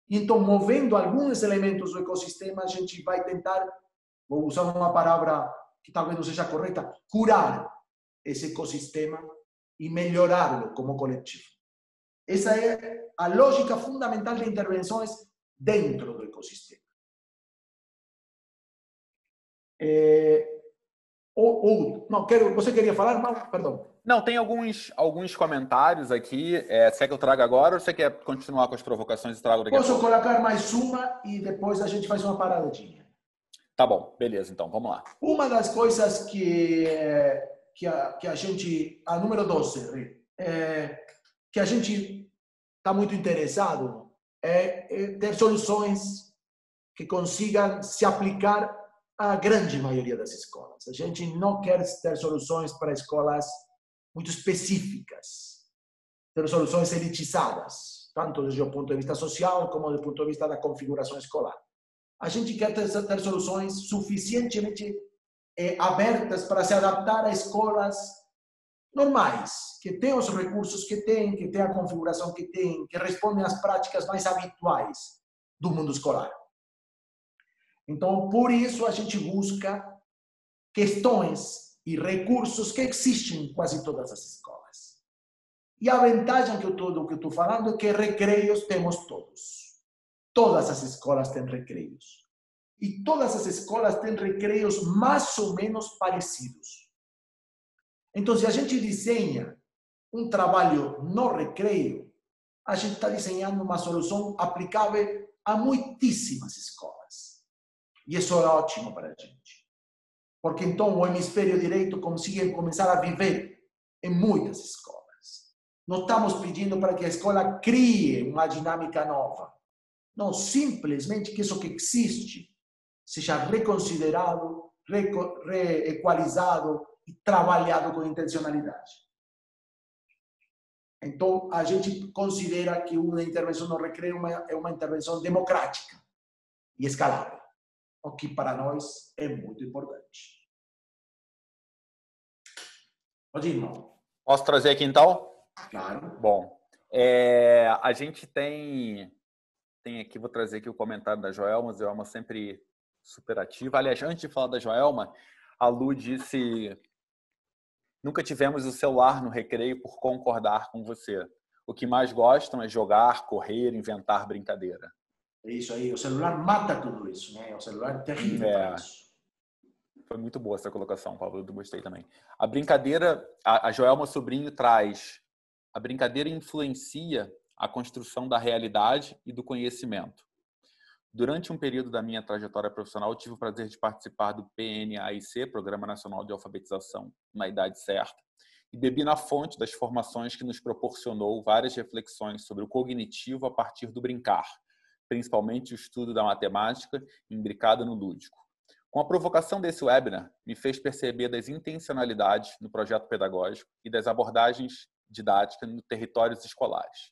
[0.08, 3.66] Então, movendo alguns elementos do ecossistema, a gente vai tentar,
[4.28, 7.72] vou usar uma palavra que talvez não seja correta, curar
[8.24, 9.18] esse ecossistema
[9.80, 11.42] e melhorá-lo como coletivo.
[12.28, 15.10] Essa é a lógica fundamental de intervenções
[15.58, 16.82] dentro do ecossistema.
[19.80, 20.46] É,
[21.34, 23.88] ou, ou, não, quero, você queria falar, mas, perdão.
[24.04, 26.56] Não, tem alguns, alguns comentários aqui.
[26.68, 29.42] É, você quer que eu traga agora ou você quer continuar com as provocações e
[29.42, 33.06] trago daqui Posso colocar mais uma e depois a gente faz uma paradinha.
[33.74, 35.02] Tá bom, beleza, então, vamos lá.
[35.22, 36.84] Uma das coisas que,
[37.80, 41.02] que, a, que a gente, a número 12, é,
[41.50, 42.30] que a gente
[42.76, 44.12] está muito interessado
[44.44, 46.34] é, é ter soluções
[46.94, 48.70] que consigam se aplicar
[49.16, 50.86] à grande maioria das escolas.
[50.88, 53.46] A gente não quer ter soluções para escolas
[54.14, 55.64] muito específicas,
[56.34, 60.46] ter soluções elitizadas, tanto desde o ponto de vista social como do ponto de vista
[60.46, 61.56] da configuração escolar
[62.20, 64.94] a gente quer ter, ter soluções suficientemente
[65.60, 67.96] é, abertas para se adaptar a escolas
[68.94, 73.44] normais, que têm os recursos que têm, que têm a configuração que têm, que respondem
[73.44, 75.20] às práticas mais habituais
[75.60, 76.32] do mundo escolar.
[77.86, 79.84] Então, por isso, a gente busca
[80.72, 84.96] questões e recursos que existem em quase todas as escolas.
[85.78, 89.78] E a vantagem que eu estou falando é que recreios temos todos.
[90.32, 92.19] Todas as escolas têm recreios.
[92.80, 96.90] E todas as escolas têm recreios mais ou menos parecidos.
[98.14, 99.56] Então, se a gente desenha
[100.12, 102.10] um trabalho no recreio,
[102.66, 107.44] a gente está desenhando uma solução aplicável a muitíssimas escolas.
[108.06, 109.66] E isso é ótimo para a gente.
[110.42, 113.62] Porque então o hemisfério direito consegue começar a viver
[114.02, 115.54] em muitas escolas.
[115.86, 119.52] Não estamos pedindo para que a escola crie uma dinâmica nova.
[120.16, 122.50] Não, simplesmente que isso que existe
[123.10, 128.92] seja reconsiderado, reequalizado e trabalhado com intencionalidade.
[131.02, 136.00] Então, a gente considera que uma intervenção no recreio é uma intervenção democrática
[136.78, 137.40] e escalável,
[138.04, 140.48] o que para nós é muito importante.
[143.32, 143.98] Pode ir, irmão.
[144.24, 145.34] Posso trazer aqui então?
[145.68, 146.16] Claro.
[146.20, 146.60] Bom,
[146.92, 149.12] é, a gente tem
[149.82, 152.62] tem aqui, vou trazer aqui o comentário da Joelma, Joelma sempre
[153.02, 153.78] super ativa.
[153.78, 155.12] Aliás, antes de falar da Joelma,
[155.58, 156.76] a Lu disse:
[158.02, 161.28] Nunca tivemos o celular no recreio por concordar com você.
[161.66, 164.90] O que mais gostam é jogar, correr, inventar brincadeira.
[165.44, 167.54] É isso aí, o celular mata tudo isso, né?
[167.54, 168.74] O celular é terrível é.
[170.06, 172.04] Foi muito boa essa colocação, Paulo, eu gostei também.
[172.38, 175.20] A brincadeira, a, a Joelma Sobrinho traz,
[175.72, 180.24] a brincadeira influencia a construção da realidade e do conhecimento.
[181.12, 185.84] Durante um período da minha trajetória profissional, tive o prazer de participar do PNAIC, Programa
[185.84, 188.22] Nacional de Alfabetização na Idade Certa,
[188.72, 193.50] e bebi na fonte das formações que nos proporcionou várias reflexões sobre o cognitivo a
[193.52, 194.46] partir do brincar,
[195.08, 198.38] principalmente o estudo da matemática imbricada no lúdico.
[198.88, 204.06] Com a provocação desse webinar, me fez perceber das intencionalidades no projeto pedagógico e das
[204.06, 207.10] abordagens didáticas nos territórios escolares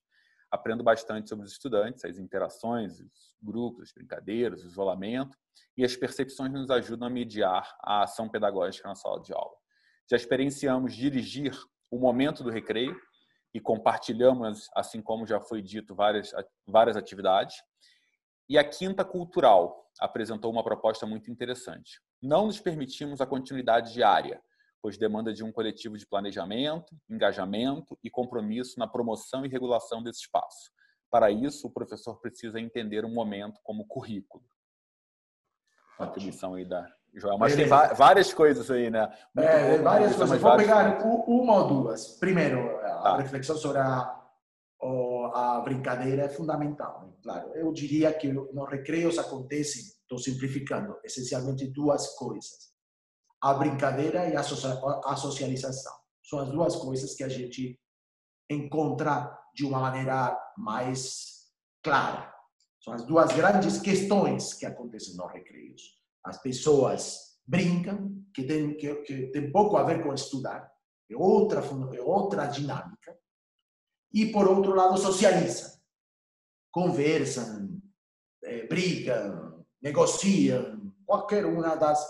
[0.51, 5.37] aprendo bastante sobre os estudantes, as interações, os grupos, as brincadeiras, o isolamento,
[5.77, 9.55] e as percepções nos ajudam a mediar a ação pedagógica na sala de aula.
[10.11, 11.55] Já experienciamos dirigir
[11.91, 12.99] o momento do recreio
[13.55, 16.33] e compartilhamos, assim como já foi dito, várias,
[16.67, 17.57] várias atividades.
[18.49, 22.01] E a Quinta Cultural apresentou uma proposta muito interessante.
[22.23, 24.43] Não nos permitimos a continuidade diária,
[24.83, 30.21] pois demanda de um coletivo de planejamento, engajamento e compromisso na promoção e regulação desse
[30.21, 30.71] espaço.
[31.11, 34.45] Para isso, o professor precisa entender o momento como currículo.
[35.97, 37.39] contribuição aí da Joel.
[37.39, 37.89] Mas Beleza.
[37.89, 39.09] tem várias coisas aí, né?
[39.35, 40.41] Muito é, várias coisas.
[40.41, 42.19] Vou pegar uma ou duas.
[42.19, 43.17] Primeiro, a ah.
[43.17, 44.19] reflexão sobre a,
[45.35, 47.07] a brincadeira é fundamental.
[47.07, 47.13] Né?
[47.23, 52.73] Claro, eu diria que nos recreios acontecem, estou simplificando, essencialmente duas coisas:
[53.41, 55.93] a brincadeira e a socialização.
[56.23, 57.81] São as duas coisas que a gente
[58.51, 61.49] encontra de uma maneira mais
[61.83, 62.35] clara.
[62.81, 65.83] São as duas grandes questões que acontecem nos recreios.
[66.25, 70.71] As pessoas brincam, que tem, que, que tem pouco a ver com estudar,
[71.11, 71.61] é outra,
[71.95, 73.19] é outra dinâmica.
[74.13, 75.71] E, por outro lado, socializam,
[76.71, 77.81] conversam,
[78.43, 82.07] é, brigam, negociam, qualquer uma das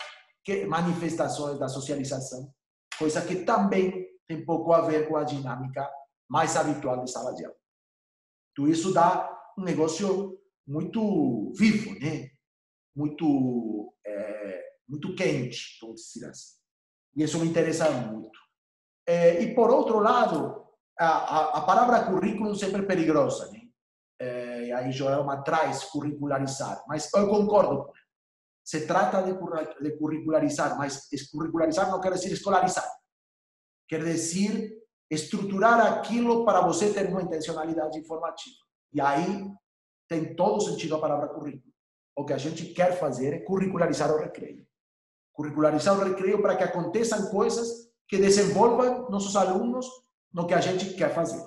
[0.67, 2.53] manifestações da socialização,
[2.99, 5.89] coisa que também tem pouco a ver com a dinâmica
[6.29, 7.57] mais habitual de sala de aula.
[8.55, 12.31] Tudo isso dá um negócio muito vivo, né?
[12.95, 16.59] Muito, é, muito quente, vamos dizer assim.
[17.17, 18.39] E isso me interessa muito.
[19.07, 20.67] É, e, por outro lado,
[20.99, 23.63] a, a, a palavra currículo sempre é perigosa, né?
[24.21, 27.93] É, aí Joelma traz curricularizar, mas eu concordo com.
[28.69, 29.33] Se trata de,
[29.97, 32.87] curricularizar, mas curricularizar não quer dizer escolarizar.
[33.89, 34.71] Quer dizer
[35.11, 38.57] estruturar aquilo para você ter uma intencionalidade informativa.
[38.93, 39.51] E aí
[40.07, 41.73] tem todo sentido a palavra currículo.
[42.15, 44.67] O que a gente quer fazer é curricularizar o recreio.
[45.33, 49.87] Curricularizar o recreio para que aconteçam coisas que desenvolvam nossos alunos
[50.31, 51.43] no que a gente quer fazer.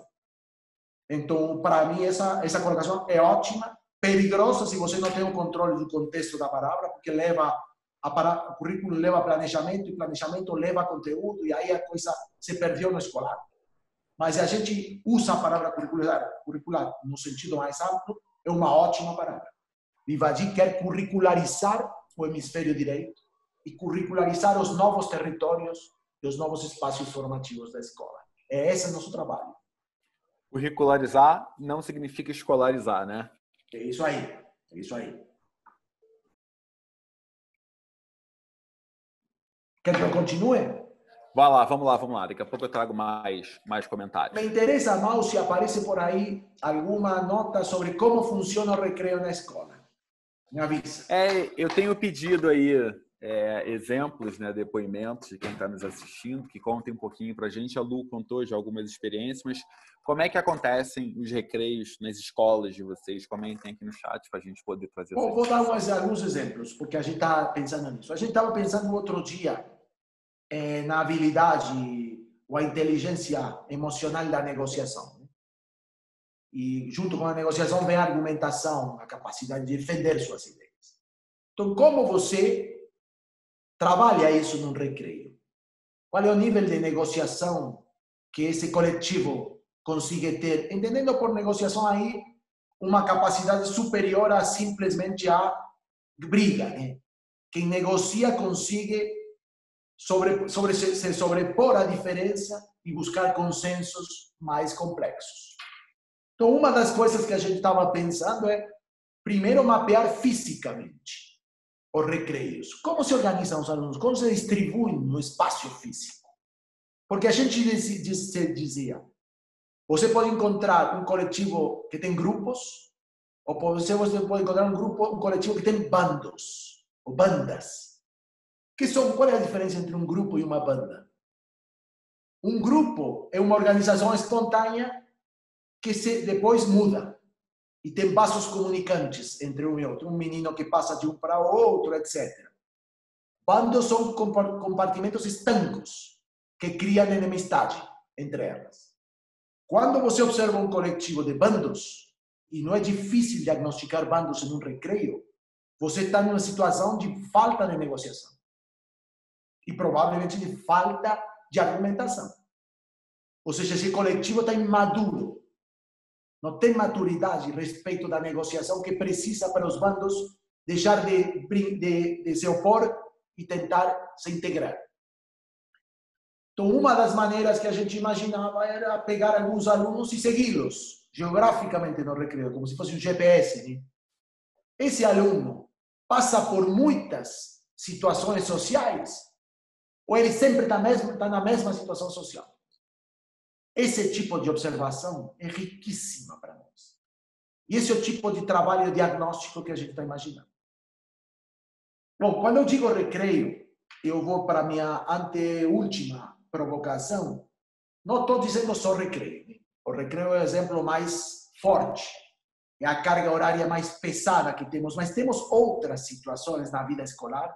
[1.08, 5.78] Então, para mim, essa, essa colocação é ótima, perigosa se você não tem o controle
[5.78, 7.56] do contexto da palavra, porque leva
[8.04, 12.92] a o currículo leva planejamento e planejamento leva conteúdo e aí a coisa se perdeu
[12.92, 13.38] no escolar.
[14.18, 19.16] Mas a gente usa a palavra curricular, curricular no sentido mais amplo, é uma ótima
[19.16, 19.48] palavra.
[20.08, 23.22] Vivaji quer curricularizar o hemisfério direito
[23.64, 25.92] e curricularizar os novos territórios
[26.24, 28.20] e os novos espaços formativos da escola.
[28.50, 29.54] É esse o nosso trabalho.
[30.52, 33.30] Curricularizar não significa escolarizar, né?
[33.74, 34.18] É isso aí.
[34.72, 35.22] É isso aí.
[39.84, 40.60] Quer que eu continue?
[41.34, 42.28] Vai lá, vamos lá, vamos lá.
[42.28, 44.40] Daqui a pouco eu trago mais, mais comentários.
[44.40, 49.30] Me interessa, Mal, se aparece por aí alguma nota sobre como funciona o recreio na
[49.30, 49.80] escola.
[50.52, 51.06] Me avisa.
[51.12, 52.76] É, eu tenho pedido aí
[53.22, 57.50] é, exemplos, né, depoimentos de quem está nos assistindo, que contem um pouquinho para a
[57.50, 57.78] gente.
[57.78, 59.60] A Lu contou já algumas experiências, mas
[60.04, 63.28] como é que acontecem os recreios nas escolas de vocês?
[63.28, 65.14] Comentem aqui no chat para a gente poder trazer.
[65.14, 68.12] Bom, vou dar umas, alguns exemplos, porque a gente está pensando nisso.
[68.12, 69.64] A gente estava pensando outro dia
[70.50, 72.18] é, na habilidade
[72.50, 75.20] ou a inteligência emocional da negociação.
[75.20, 75.28] Né?
[76.52, 80.72] E junto com a negociação vem a argumentação, a capacidade de defender suas ideias.
[81.54, 82.71] Então, como você
[83.82, 85.36] trabalha isso num recreio?
[86.12, 87.84] Qual é o nível de negociação
[88.32, 90.72] que esse coletivo consiga ter?
[90.72, 92.22] Entendendo por negociação aí
[92.80, 95.52] uma capacidade superior a simplesmente a
[96.16, 96.70] briga.
[96.70, 97.00] Né?
[97.52, 99.12] Quem negocia consegue
[99.98, 105.58] sobre, sobre, se sobrepor à diferença e buscar consensos mais complexos.
[106.36, 108.64] Então, uma das coisas que a gente estava pensando é,
[109.24, 111.31] primeiro, mapear fisicamente
[111.94, 112.74] os recreios.
[112.76, 113.98] Como se organizam os alunos?
[113.98, 116.30] Como se distribuem no espaço físico?
[117.08, 117.62] Porque a gente
[118.54, 119.06] dizia,
[119.88, 122.94] você pode encontrar um coletivo que tem grupos,
[123.46, 128.00] ou você pode encontrar um grupo, um coletivo que tem bandos, ou bandas.
[128.78, 131.10] Que são, qual é a diferença entre um grupo e uma banda?
[132.42, 135.06] Um grupo é uma organização espontânea
[135.82, 137.21] que se depois muda
[137.84, 141.40] e tem vasos comunicantes entre um e outro, um menino que passa de um para
[141.40, 142.30] o outro, etc.
[143.46, 146.20] Bandos são compartimentos estancos
[146.60, 147.82] que criam enemistade
[148.18, 148.92] entre elas.
[149.68, 152.12] Quando você observa um coletivo de bandos,
[152.52, 155.24] e não é difícil diagnosticar bandos em um recreio,
[155.80, 158.32] você está numa situação de falta de negociação
[159.66, 161.22] e provavelmente de falta
[161.52, 162.32] de argumentação.
[163.44, 165.41] Ou seja, esse coletivo está imaduro,
[166.42, 170.14] não tem maturidade respeito da negociação que precisa para os bandos
[170.66, 172.96] deixar de, de, de se opor
[173.38, 174.78] e tentar se integrar.
[176.54, 182.04] Então, uma das maneiras que a gente imaginava era pegar alguns alunos e segui-los geograficamente
[182.04, 183.68] no recreio, como se fosse um GPS.
[183.68, 183.82] Né?
[184.80, 185.70] Esse aluno
[186.08, 189.32] passa por muitas situações sociais
[190.08, 190.78] ou ele sempre está
[191.18, 192.48] tá na mesma situação social?
[193.76, 196.98] Esse tipo de observação é riquíssima para nós.
[197.70, 200.50] E esse é o tipo de trabalho diagnóstico que a gente está imaginando.
[202.20, 203.66] Bom, quando eu digo recreio,
[204.04, 207.48] eu vou para a minha anteúltima provocação.
[208.04, 209.48] Não estou dizendo só recreio.
[209.48, 209.56] Né?
[209.86, 212.08] O recreio é o exemplo mais forte,
[212.82, 217.56] é a carga horária mais pesada que temos, mas temos outras situações na vida escolar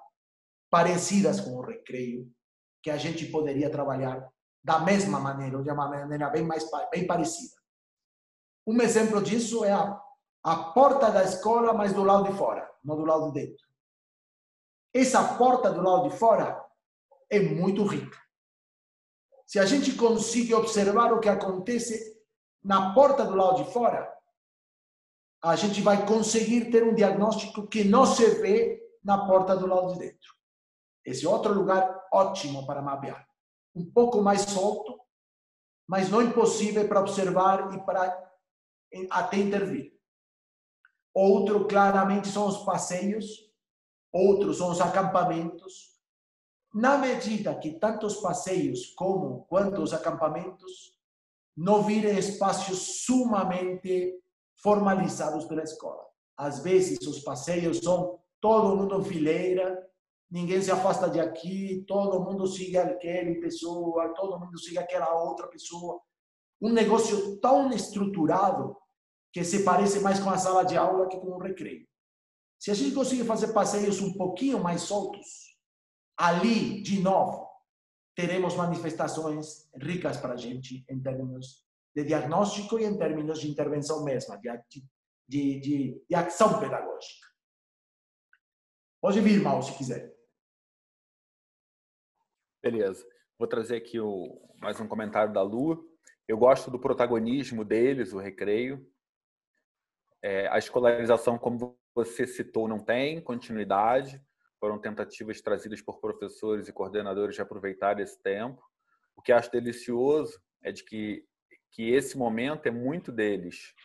[0.69, 2.31] parecidas com o recreio
[2.83, 4.29] que a gente poderia trabalhar
[4.65, 7.53] da mesma maneira, ou de uma maneira bem mais bem parecida.
[8.65, 10.01] Um exemplo disso é a,
[10.43, 13.63] a porta da escola, mas do lado de fora, não do lado de dentro.
[14.91, 16.65] Essa porta do lado de fora
[17.29, 18.17] é muito rica.
[19.45, 22.19] Se a gente consegue observar o que acontece
[22.63, 24.11] na porta do lado de fora,
[25.43, 29.93] a gente vai conseguir ter um diagnóstico que não se vê na porta do lado
[29.93, 30.33] de dentro.
[31.05, 33.24] Esse outro lugar ótimo para mapear.
[33.75, 34.99] Um pouco mais solto,
[35.87, 38.31] mas não impossível para observar e para
[39.09, 39.93] até intervir.
[41.13, 43.25] Outro, claramente, são os passeios,
[44.11, 45.95] outros são os acampamentos.
[46.73, 50.95] Na medida que tanto os passeios como quanto os acampamentos
[51.55, 54.13] não virem espaços sumamente
[54.61, 56.05] formalizados pela escola.
[56.35, 59.84] Às vezes, os passeios são todo mundo em fileira,
[60.35, 65.47] ninguém se afasta de aqui, todo mundo siga aquele pessoa, todo mundo siga aquela outra
[65.47, 66.01] pessoa.
[66.61, 68.75] Um negócio tão estruturado
[69.31, 71.87] que se parece mais com a sala de aula que com o recreio.
[72.59, 75.57] Se a gente conseguir fazer passeios um pouquinho mais soltos,
[76.17, 77.49] ali, de novo,
[78.13, 81.65] teremos manifestações ricas para a gente em termos
[81.95, 84.49] de diagnóstico e em termos de intervenção mesma, de,
[85.29, 87.25] de, de, de ação pedagógica.
[89.01, 90.14] Pode vir, Mal, se quiser.
[92.65, 93.07] Beleza.
[93.37, 95.87] Vou trazer aqui o, mais um comentário da Lu.
[96.27, 98.83] Eu gosto do protagonismo deles, o recreio.
[100.19, 104.19] É, a escolarização, como você citou, não tem continuidade.
[104.59, 108.59] Foram tentativas trazidas por professores e coordenadores de aproveitar esse tempo.
[109.15, 111.23] O que acho delicioso é de que,
[111.69, 113.75] que esse momento é muito deles.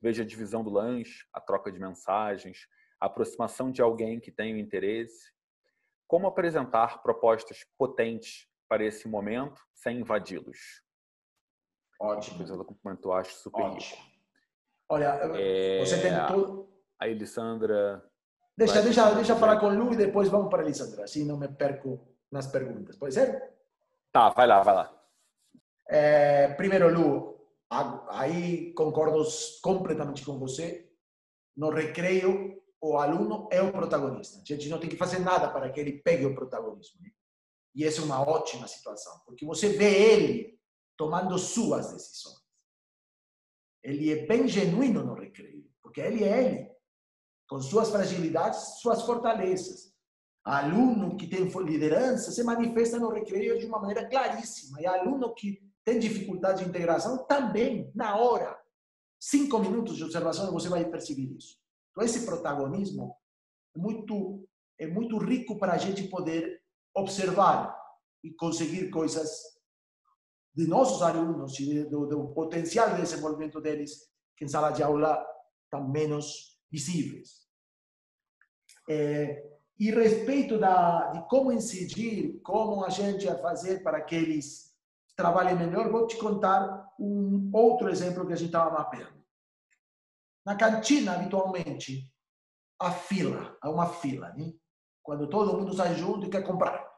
[0.00, 4.54] Veja a divisão do lanche, a troca de mensagens, a aproximação de alguém que tem
[4.54, 5.30] o interesse,
[6.08, 10.82] como apresentar propostas potentes para esse momento sem invadi-los?
[12.00, 12.42] Ótimo.
[12.42, 13.96] Ela comentou, acho super Ótimo.
[13.96, 14.18] rico.
[14.88, 15.78] Olha, é...
[15.80, 16.68] você tem tudo.
[16.98, 18.02] A Elisandra.
[18.56, 21.36] Deixa, deixa, deixa falar com o Lu e depois vamos para a Elisandra, assim não
[21.36, 22.96] me perco nas perguntas.
[22.96, 23.54] Pode ser?
[24.10, 24.98] Tá, vai lá, vai lá.
[25.86, 27.38] É, primeiro, Lu,
[28.08, 29.22] aí concordo
[29.62, 30.90] completamente com você.
[31.56, 34.40] No recreio, o aluno é o protagonista.
[34.40, 37.00] A gente não tem que fazer nada para que ele pegue o protagonismo.
[37.02, 37.10] Né?
[37.74, 40.58] E essa é uma ótima situação, porque você vê ele
[40.96, 42.38] tomando suas decisões.
[43.82, 46.70] Ele é bem genuíno no recreio, porque ele é ele,
[47.48, 49.94] com suas fragilidades, suas fortalezas.
[50.44, 55.62] Aluno que tem liderança se manifesta no recreio de uma maneira claríssima, e aluno que
[55.84, 58.58] tem dificuldade de integração também, na hora.
[59.20, 61.58] Cinco minutos de observação você vai perceber isso.
[61.90, 63.16] Então, esse protagonismo
[63.74, 66.60] é muito, é muito rico para a gente poder
[66.94, 67.76] observar
[68.22, 69.30] e conseguir coisas
[70.54, 75.24] de nossos alunos e do, do potencial de desenvolvimento deles que em sala de aula
[75.64, 77.46] estão menos visíveis.
[78.88, 79.44] É,
[79.78, 84.74] e respeito da, de como incidir, como a gente vai fazer para que eles
[85.14, 89.17] trabalhem melhor, vou te contar um outro exemplo que a gente estava mapeando.
[90.48, 92.10] Na cantina, habitualmente,
[92.80, 94.54] a fila, há uma fila, né?
[95.02, 96.90] quando todo mundo sai junto e quer comprar.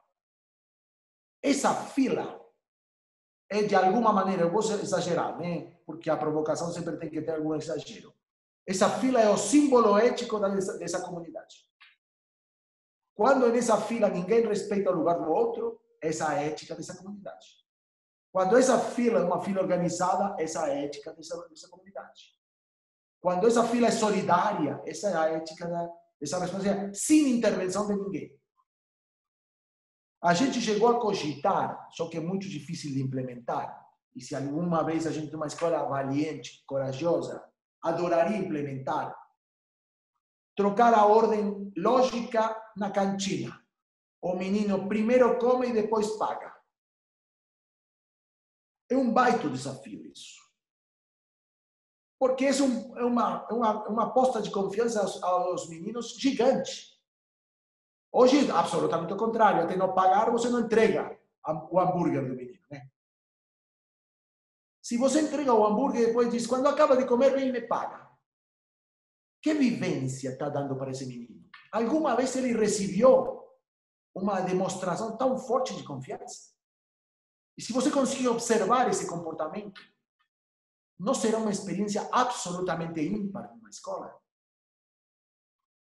[1.43, 2.41] Essa fila
[3.51, 5.77] é, de alguma maneira, eu vou exagerar, né?
[5.85, 8.15] porque a provocação sempre tem que ter algum exagero.
[8.65, 11.67] Essa fila é o símbolo ético dessa, dessa comunidade.
[13.17, 17.49] Quando nessa fila ninguém respeita o lugar do outro, essa é a ética dessa comunidade.
[18.31, 22.39] Quando essa fila é uma fila organizada, essa é a ética dessa, dessa comunidade.
[23.21, 27.95] Quando essa fila é solidária, essa é a ética da, dessa responsabilidade, sem intervenção de
[27.95, 28.41] ninguém.
[30.23, 33.79] A gente chegou a cogitar, só que é muito difícil de implementar.
[34.17, 37.47] E se alguma vez a gente tem uma escola valiente, corajosa,
[37.83, 39.15] adoraria implementar,
[40.57, 43.59] trocar a ordem lógica na cantina.
[44.21, 46.55] O menino primeiro come e depois paga.
[48.91, 50.40] É um baita desafio isso
[52.21, 52.65] porque isso
[52.99, 57.01] é uma, uma, uma aposta de confiança aos, aos meninos gigante.
[58.13, 59.63] Hoje, absolutamente o contrário.
[59.63, 61.19] Até não pagar, você não entrega
[61.71, 62.63] o hambúrguer do menino.
[62.71, 62.91] Né?
[64.83, 67.63] Se você entrega o hambúrguer e depois diz, quando acaba de comer, vem e me
[67.63, 68.07] paga.
[69.41, 71.43] Que vivência está dando para esse menino?
[71.73, 73.49] Alguma vez ele recebeu
[74.15, 76.51] uma demonstração tão forte de confiança?
[77.57, 79.81] E se você conseguir observar esse comportamento,
[81.01, 84.09] não será uma experiência absolutamente ímpar numa escola?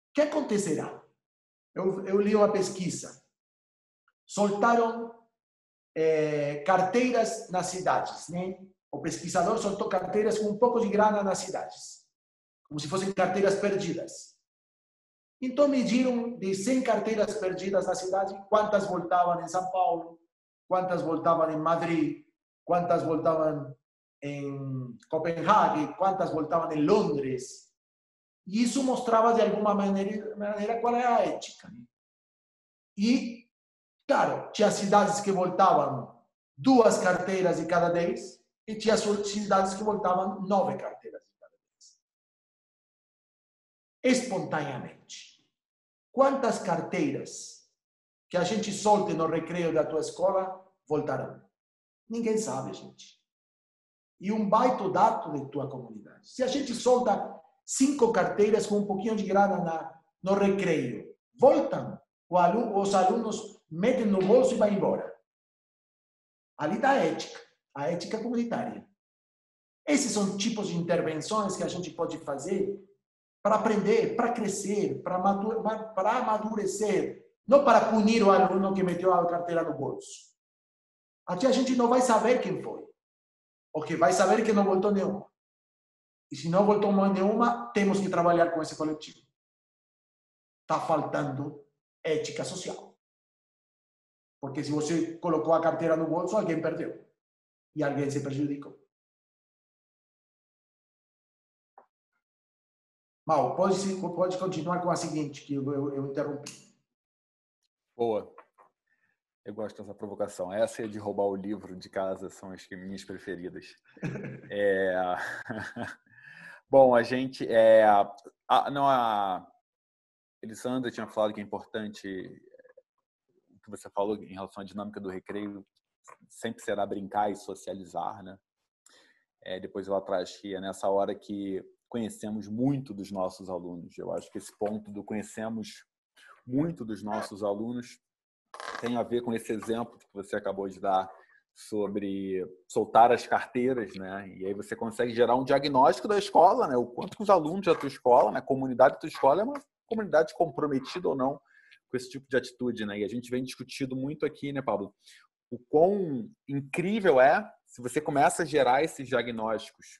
[0.09, 1.03] O que acontecerá?
[1.75, 3.23] Eu, eu li uma pesquisa.
[4.25, 5.13] Soltaram
[5.93, 8.57] é, carteiras nas cidades, né?
[8.91, 12.07] O pesquisador soltou carteiras com um pouco de grana nas cidades,
[12.67, 14.35] como se fossem carteiras perdidas.
[15.39, 20.19] Então mediram de 100 carteiras perdidas na cidade, quantas voltavam em São Paulo,
[20.67, 22.25] quantas voltavam em Madrid,
[22.63, 23.75] quantas voltavam
[24.25, 27.71] em Copenhague, quantas voltavam em Londres.
[28.47, 31.71] E isso mostrava de alguma maneira, maneira qual é a ética.
[32.97, 33.49] E,
[34.07, 36.23] claro, tinha cidades que voltavam
[36.57, 41.99] duas carteiras de cada dez e tinha cidades que voltavam nove carteiras de cada dez.
[44.03, 45.43] Espontaneamente.
[46.11, 47.69] Quantas carteiras
[48.29, 51.43] que a gente solte no recreio da tua escola voltarão?
[52.07, 53.24] Ninguém sabe, gente.
[54.19, 56.27] E um baita dado de tua comunidade.
[56.27, 57.35] Se a gente solta
[57.65, 61.99] cinco carteiras com um pouquinho de grana na, no recreio, voltam,
[62.29, 65.13] os alunos metem no bolso e vão embora.
[66.57, 67.39] Ali está a ética,
[67.73, 68.87] a ética comunitária.
[69.85, 72.81] Esses são tipos de intervenções que a gente pode fazer
[73.43, 79.63] para aprender, para crescer, para amadurecer, não para punir o aluno que meteu a carteira
[79.63, 80.33] no bolso.
[81.27, 82.83] Aqui a gente não vai saber quem foi.
[83.75, 85.29] O que vai saber que não voltou nenhuma.
[86.31, 89.19] E se não voltou nenhuma, temos que trabalhar com esse coletivo.
[90.61, 91.61] Está faltando
[92.01, 92.97] ética social.
[94.39, 97.05] Porque se você colocou a carteira no bolso, alguém perdeu.
[97.75, 98.79] E alguém se prejudicou.
[103.27, 106.73] Mal, pode, pode continuar com a seguinte, que eu, eu, eu interrompi.
[107.97, 108.34] Boa.
[109.45, 110.51] Eu gosto dessa provocação.
[110.51, 113.75] Essa é de roubar o livro de casa, são as minhas preferidas.
[114.49, 114.95] é...
[116.67, 117.47] Bom, a gente.
[117.47, 117.85] É...
[118.49, 119.47] A, não, a
[120.41, 122.07] Elisandra tinha falado que é importante
[123.51, 125.63] o que você falou em relação à dinâmica do recreio
[126.27, 128.39] sempre será brincar e socializar, né?
[129.43, 133.95] É, depois ela traz que é nessa hora que conhecemos muito dos nossos alunos.
[133.95, 135.85] Eu acho que esse ponto do conhecemos
[136.47, 137.99] muito dos nossos alunos
[138.81, 141.09] tem a ver com esse exemplo que você acabou de dar
[141.53, 144.27] sobre soltar as carteiras, né?
[144.37, 146.75] E aí você consegue gerar um diagnóstico da escola, né?
[146.75, 148.39] O quanto que os alunos da tua escola, né?
[148.39, 151.39] A comunidade da tua escola é uma comunidade comprometida ou não
[151.89, 152.99] com esse tipo de atitude, né?
[152.99, 154.93] E a gente vem discutindo muito aqui, né, Pablo?
[155.49, 159.99] O quão incrível é se você começa a gerar esses diagnósticos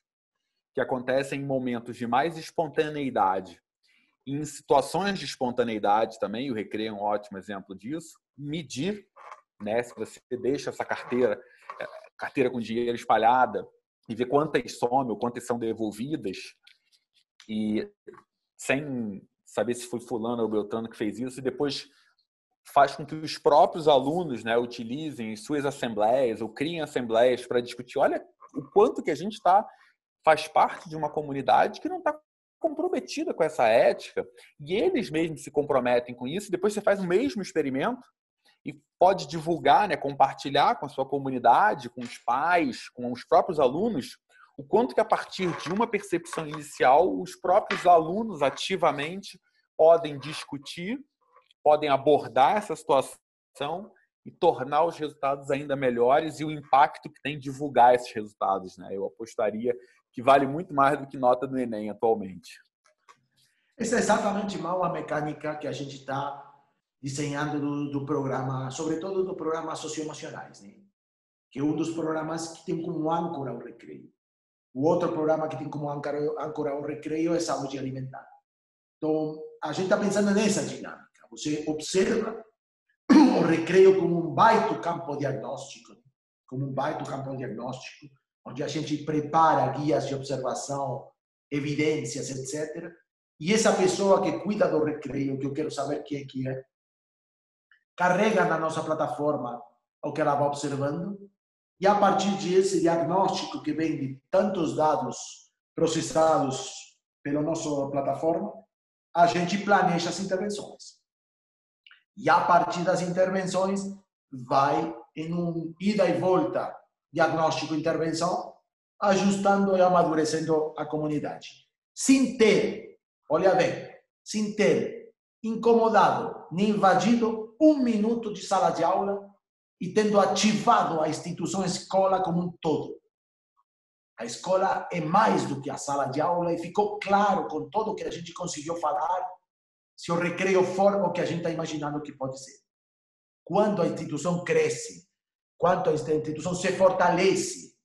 [0.73, 3.61] que acontecem em momentos de mais espontaneidade,
[4.25, 9.05] em situações de espontaneidade também, o recreio é um ótimo exemplo disso, medir,
[9.61, 11.39] né, se você deixa essa carteira,
[11.79, 13.67] eh, carteira com dinheiro espalhada,
[14.09, 16.37] e ver quantas somem ou quantas são devolvidas,
[17.47, 17.87] e
[18.57, 21.87] sem saber se foi fulano ou beltrano que fez isso, e depois
[22.73, 27.99] faz com que os próprios alunos né, utilizem suas assembleias ou criem assembleias para discutir,
[27.99, 29.65] olha o quanto que a gente está
[30.23, 32.19] faz parte de uma comunidade que não está
[32.59, 34.25] comprometida com essa ética
[34.59, 36.51] e eles mesmos se comprometem com isso.
[36.51, 38.07] Depois você faz o mesmo experimento
[38.65, 43.59] e pode divulgar, né, compartilhar com a sua comunidade, com os pais, com os próprios
[43.59, 44.17] alunos,
[44.57, 49.39] o quanto que a partir de uma percepção inicial, os próprios alunos ativamente
[49.77, 50.97] podem discutir,
[51.63, 53.91] podem abordar essa situação
[54.25, 58.77] e tornar os resultados ainda melhores e o impacto que tem divulgar esses resultados.
[58.77, 58.89] Né?
[58.91, 59.75] Eu apostaria
[60.15, 62.57] que vale muito mais do que nota do Enem atualmente.
[63.77, 66.41] Essa é exatamente mal a mecânica que a gente está
[67.01, 70.73] desenhando do, do, programa, sobretudo do programa socioemocionais, né?
[71.51, 74.09] que é um dos programas que tem como âncora o recreio.
[74.73, 78.25] O outro programa que tem como âncora, âncora o recreio é saúde alimentar.
[78.97, 81.27] Então, a gente está pensando nessa dinâmica.
[81.29, 82.41] Você observa
[83.11, 85.93] o recreio como um baita campo diagnóstico,
[86.47, 88.15] como um baita campo diagnóstico,
[88.45, 91.09] onde a gente prepara guias de observação,
[91.49, 92.91] evidências, etc.
[93.39, 96.63] E essa pessoa que cuida do recreio, que eu quero saber quem é que é,
[97.95, 99.61] carrega na nossa plataforma
[100.03, 101.17] o que ela vai observando,
[101.79, 108.53] e a partir desse diagnóstico que vem de tantos dados processados pela nossa plataforma,
[109.13, 111.01] a gente planeja as intervenções.
[112.15, 113.81] E a partir das intervenções,
[114.31, 116.73] vai em um ida e volta
[117.15, 118.53] diagnóstico e intervenção,
[118.99, 121.65] ajustando e amadurecendo a comunidade.
[121.95, 122.99] Sem ter,
[123.29, 123.89] olha bem,
[124.21, 129.29] sem ter incomodado nem invadido um minuto de sala de aula
[129.79, 132.99] e tendo ativado a instituição escola como um todo.
[134.19, 137.95] A escola é mais do que a sala de aula e ficou claro com tudo
[137.95, 139.25] que a gente conseguiu falar
[139.95, 142.57] se o recreio for o que a gente está imaginando que pode ser.
[143.45, 145.04] Quando a instituição cresce,
[145.57, 147.75] quando a instituição se fortalece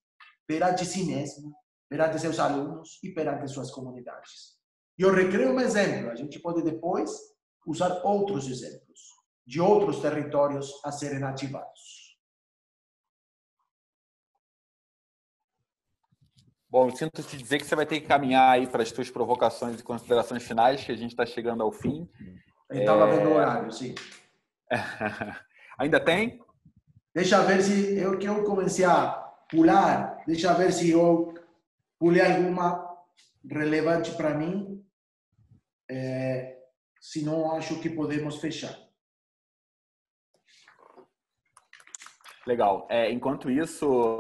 [0.46, 1.50] perante si mesma,
[1.88, 4.58] perante seus alunos e perante suas comunidades.
[4.98, 6.10] E o recreio é um exemplo.
[6.10, 7.10] A gente pode depois
[7.66, 9.00] usar outros exemplos
[9.46, 12.00] de outros territórios a serem ativados.
[16.68, 19.80] Bom, sinto te dizer que você vai ter que caminhar aí para as suas provocações
[19.80, 22.08] e considerações finais, que a gente está chegando ao fim.
[22.68, 23.16] Eu estava é...
[23.16, 23.92] vendo o horário, sim.
[25.78, 26.40] Ainda tem?
[27.14, 29.10] Deixa ver se eu que eu comecei a
[29.50, 31.34] pular, deixa ver se eu
[31.98, 32.88] pulei alguma
[33.48, 34.84] relevante para mim.
[35.90, 36.56] É,
[37.00, 38.78] se não, acho que podemos fechar.
[42.46, 42.86] Legal.
[42.90, 44.18] É, enquanto isso,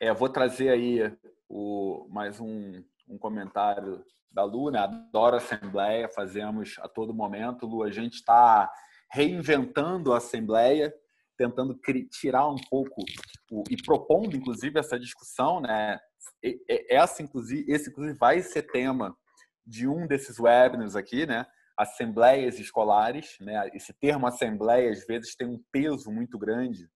[0.00, 1.16] é, vou trazer aí
[1.48, 4.80] o, mais um, um comentário da Lu, né?
[4.80, 7.66] Adoro Assembleia, fazemos a todo momento.
[7.66, 8.70] Lu, a gente está
[9.10, 10.92] reinventando a Assembleia,
[11.36, 11.78] tentando
[12.10, 13.02] tirar um pouco
[13.50, 15.98] o, e propondo, inclusive, essa discussão, né?
[16.88, 19.16] Essa, inclusive, esse, inclusive, vai ser tema
[19.66, 21.46] de um desses webinars aqui, né?
[21.76, 23.70] Assembleias escolares, né?
[23.74, 26.88] Esse termo assembleia, às vezes, tem um peso muito grande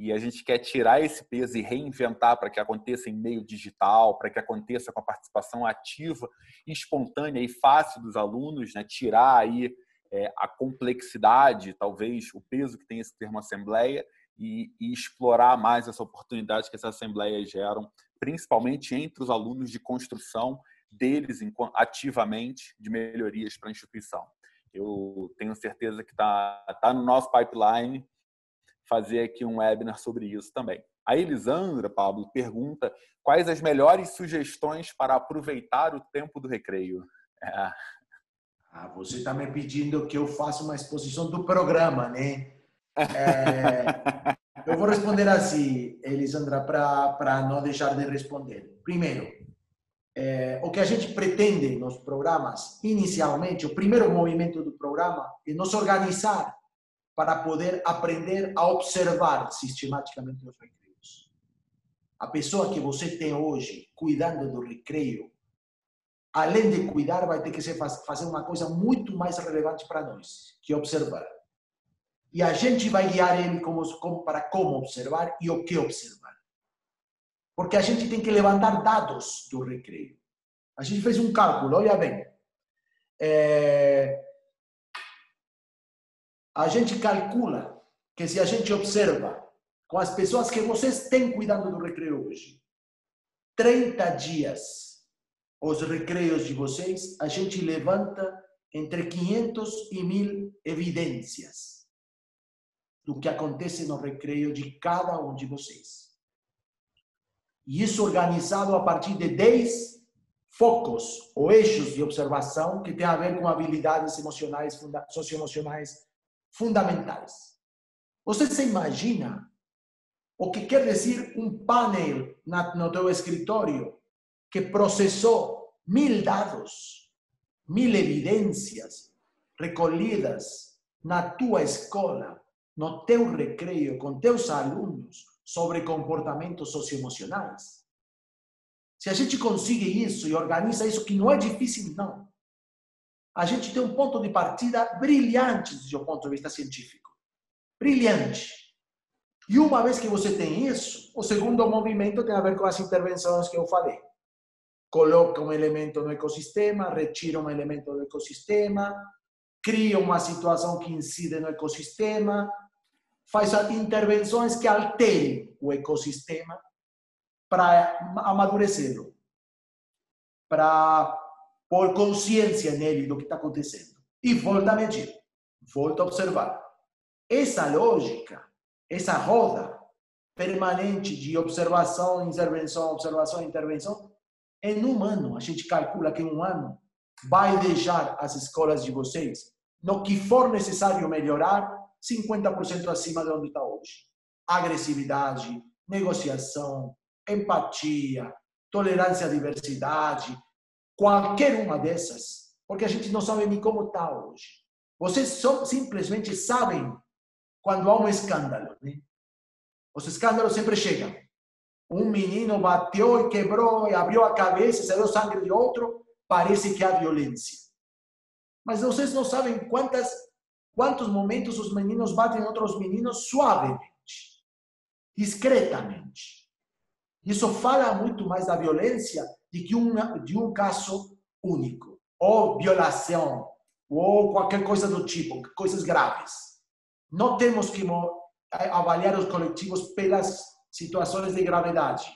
[0.00, 4.16] e a gente quer tirar esse peso e reinventar para que aconteça em meio digital,
[4.16, 6.26] para que aconteça com a participação ativa,
[6.66, 8.82] espontânea e fácil dos alunos, né?
[8.82, 9.70] tirar aí
[10.12, 14.04] é, a complexidade, talvez o peso que tem esse termo assembleia
[14.38, 19.78] e, e explorar mais essa oportunidade que essas assembleias geram, principalmente entre os alunos de
[19.78, 21.40] construção deles
[21.74, 24.26] ativamente de melhorias para a instituição.
[24.72, 28.04] Eu tenho certeza que está tá no nosso pipeline
[28.88, 30.82] fazer aqui um webinar sobre isso também.
[31.06, 32.92] A Elisandra, Pablo, pergunta
[33.22, 37.04] quais as melhores sugestões para aproveitar o tempo do recreio.
[37.42, 37.72] É.
[38.70, 42.52] Ah, você está me pedindo que eu faça uma exposição do programa, né?
[42.96, 48.80] É, eu vou responder assim, Elisandra, para não deixar de responder.
[48.84, 49.28] Primeiro,
[50.14, 55.52] é, o que a gente pretende nos programas, inicialmente, o primeiro movimento do programa é
[55.52, 56.56] nos organizar
[57.16, 61.30] para poder aprender a observar sistematicamente os recreios.
[62.18, 65.29] A pessoa que você tem hoje cuidando do recreio,
[66.32, 70.72] além de cuidar, vai ter que fazer uma coisa muito mais relevante para nós, que
[70.72, 71.26] é observar.
[72.32, 76.36] E a gente vai guiar ele como, como, para como observar e o que observar.
[77.56, 80.16] Porque a gente tem que levantar dados do recreio.
[80.76, 82.24] A gente fez um cálculo, olha bem.
[83.20, 84.24] É,
[86.54, 87.82] a gente calcula
[88.16, 89.46] que se a gente observa
[89.88, 92.62] com as pessoas que vocês têm cuidando do recreio hoje,
[93.56, 94.89] 30 dias,
[95.60, 98.42] os recreios de vocês, a gente levanta
[98.72, 101.86] entre 500 e 1000 evidências
[103.04, 106.10] do que acontece no recreio de cada um de vocês.
[107.66, 110.00] E isso organizado a partir de 10
[110.48, 114.80] focos ou eixos de observação que tem a ver com habilidades emocionais,
[115.10, 116.06] socioemocionais
[116.50, 117.58] fundamentais.
[118.24, 119.50] Você se imagina
[120.38, 123.99] o que quer dizer um painel no teu escritório
[124.50, 127.10] que processou mil dados,
[127.68, 129.12] mil evidências
[129.58, 132.40] recolhidas na tua escola,
[132.76, 137.84] no teu recreio, com teus alunos, sobre comportamentos socioemocionais?
[138.98, 142.30] Se a gente consegue isso e organiza isso, que não é difícil, não
[143.34, 147.08] a gente tem um ponto de partida brilhante do ponto de vista científico.
[147.78, 148.52] Brilhante.
[149.48, 152.78] E uma vez que você tem isso, o segundo movimento tem a ver com as
[152.78, 153.98] intervenções que eu falei.
[154.90, 158.94] Coloca um elemento no ecossistema, retira um elemento do ecossistema,
[159.62, 162.50] cria uma situação que incide no ecossistema,
[163.30, 166.58] faz intervenções que alterem o ecossistema
[167.48, 169.14] para amadurecê-lo,
[170.48, 171.16] para
[171.68, 173.94] por consciência nele do que está acontecendo.
[174.22, 175.14] E volta a medir,
[175.72, 176.60] volta a observar.
[177.28, 178.44] Essa lógica,
[178.88, 179.78] essa roda
[180.34, 183.99] permanente de observação, intervenção, observação, intervenção,
[184.62, 185.36] é no ano.
[185.36, 186.78] A gente calcula que em um ano
[187.28, 189.52] vai deixar as escolas de vocês,
[189.82, 191.70] no que for necessário melhorar,
[192.02, 194.06] 50% acima de onde está hoje.
[194.46, 196.96] Agressividade, negociação,
[197.28, 198.32] empatia,
[198.70, 200.36] tolerância à diversidade,
[200.96, 204.44] qualquer uma dessas, porque a gente não sabe nem como está hoje.
[204.98, 206.92] Vocês só, simplesmente sabem
[207.62, 208.76] quando há um escândalo.
[208.82, 209.00] Né?
[209.94, 211.14] Os escândalos sempre chegam.
[211.90, 216.84] Um menino bateu e quebrou e abriu a cabeça, saiu sangue de outro, parece que
[216.84, 217.58] há violência.
[218.64, 220.08] Mas vocês não sabem quantas,
[220.74, 224.44] quantos momentos os meninos batem outros meninos suavemente,
[225.16, 226.48] discretamente.
[227.24, 229.74] Isso fala muito mais da violência de que
[230.24, 233.48] de um caso único, ou violação,
[233.88, 236.32] ou qualquer coisa do tipo, coisas graves.
[237.10, 237.82] Não temos que
[238.52, 242.10] avaliar os coletivos pelas situações de gravidade.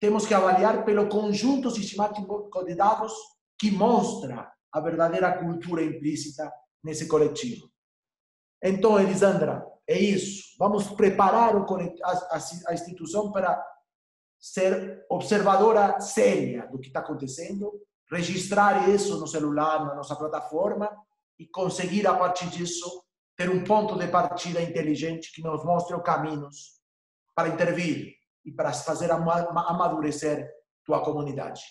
[0.00, 3.12] Temos que avaliar pelo conjunto sistemático de dados
[3.58, 6.50] que mostra a verdadeira cultura implícita
[6.82, 7.70] nesse coletivo.
[8.62, 10.54] Então, Elisandra, é isso.
[10.58, 13.62] Vamos preparar a, instituição para
[14.38, 17.72] ser observadora séria do que está acontecendo,
[18.10, 20.90] registrar isso no celular, na nossa plataforma
[21.38, 23.04] e conseguir, a partir disso,
[23.36, 26.79] ter um ponto de partida inteligente que nos mostre os caminhos
[27.40, 28.14] para intervir
[28.44, 30.46] e para fazer amadurecer
[30.84, 31.62] tua comunidade.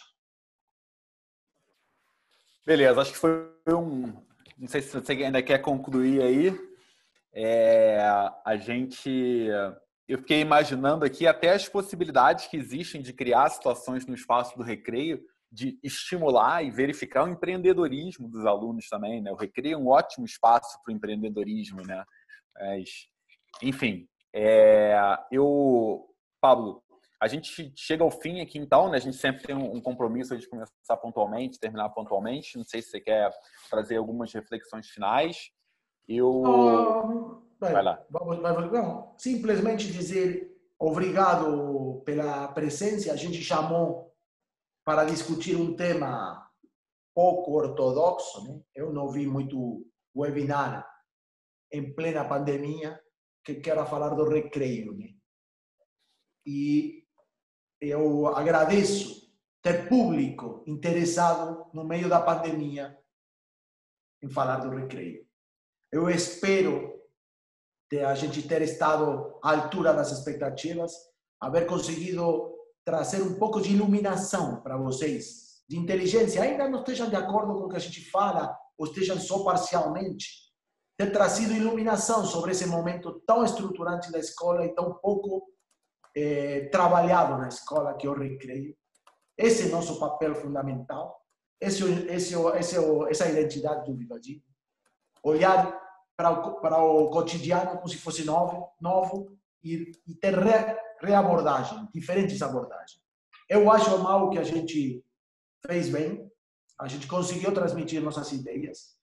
[2.65, 4.13] Beleza, acho que foi um.
[4.57, 6.70] Não sei se você ainda quer concluir aí.
[7.34, 7.99] É,
[8.43, 9.47] a gente.
[10.07, 14.63] Eu fiquei imaginando aqui até as possibilidades que existem de criar situações no espaço do
[14.63, 19.22] recreio, de estimular e verificar o empreendedorismo dos alunos também.
[19.22, 19.32] Né?
[19.32, 21.84] O recreio é um ótimo espaço para o empreendedorismo.
[21.86, 22.03] Né?
[22.55, 22.89] Mas,
[23.61, 24.96] enfim, é,
[25.32, 26.08] eu,
[26.42, 26.84] Pablo,
[27.22, 28.98] a gente chega ao fim aqui então, né?
[28.98, 32.58] A gente sempre tem um compromisso de começar pontualmente, terminar pontualmente.
[32.58, 33.30] Não sei se você quer
[33.70, 35.52] trazer algumas reflexões finais.
[36.08, 36.28] Eu.
[36.28, 38.06] Oh, vai, vai lá.
[38.10, 40.50] Vamos, vamos, não, simplesmente dizer
[40.80, 43.12] obrigado pela presença.
[43.12, 44.16] A gente chamou
[44.86, 46.50] para discutir um tema
[47.14, 48.46] pouco ortodoxo.
[48.46, 48.62] Né?
[48.74, 50.90] Eu não vi muito webinar
[51.70, 53.00] em plena pandemia
[53.44, 54.94] que quero falar do recreio.
[54.96, 55.14] Né?
[56.46, 57.06] E
[57.82, 59.30] eu agradeço
[59.62, 62.98] ter público interessado no meio da pandemia
[64.22, 65.26] em falar do recreio.
[65.92, 67.00] Eu espero
[67.92, 70.94] de a gente ter estado à altura das expectativas,
[71.42, 77.16] haver conseguido trazer um pouco de iluminação para vocês, de inteligência, ainda não estejam de
[77.16, 80.49] acordo com o que a gente fala, ou estejam só parcialmente,
[81.00, 85.50] ter trazido iluminação sobre esse momento tão estruturante da escola e tão pouco
[86.14, 88.76] eh, trabalhado na escola, que é o recreio.
[89.38, 91.26] Esse é nosso papel fundamental.
[91.58, 92.76] Esse, esse, esse,
[93.10, 94.43] essa identidade do Vivadim.
[95.24, 95.74] Olhar
[96.18, 99.32] para o, para o cotidiano como se fosse novo, novo
[99.64, 103.02] e, e ter re, reabordagem, diferentes abordagens.
[103.47, 105.02] Eu acho mal que a gente
[105.66, 106.30] fez bem,
[106.78, 108.99] a gente conseguiu transmitir nossas ideias,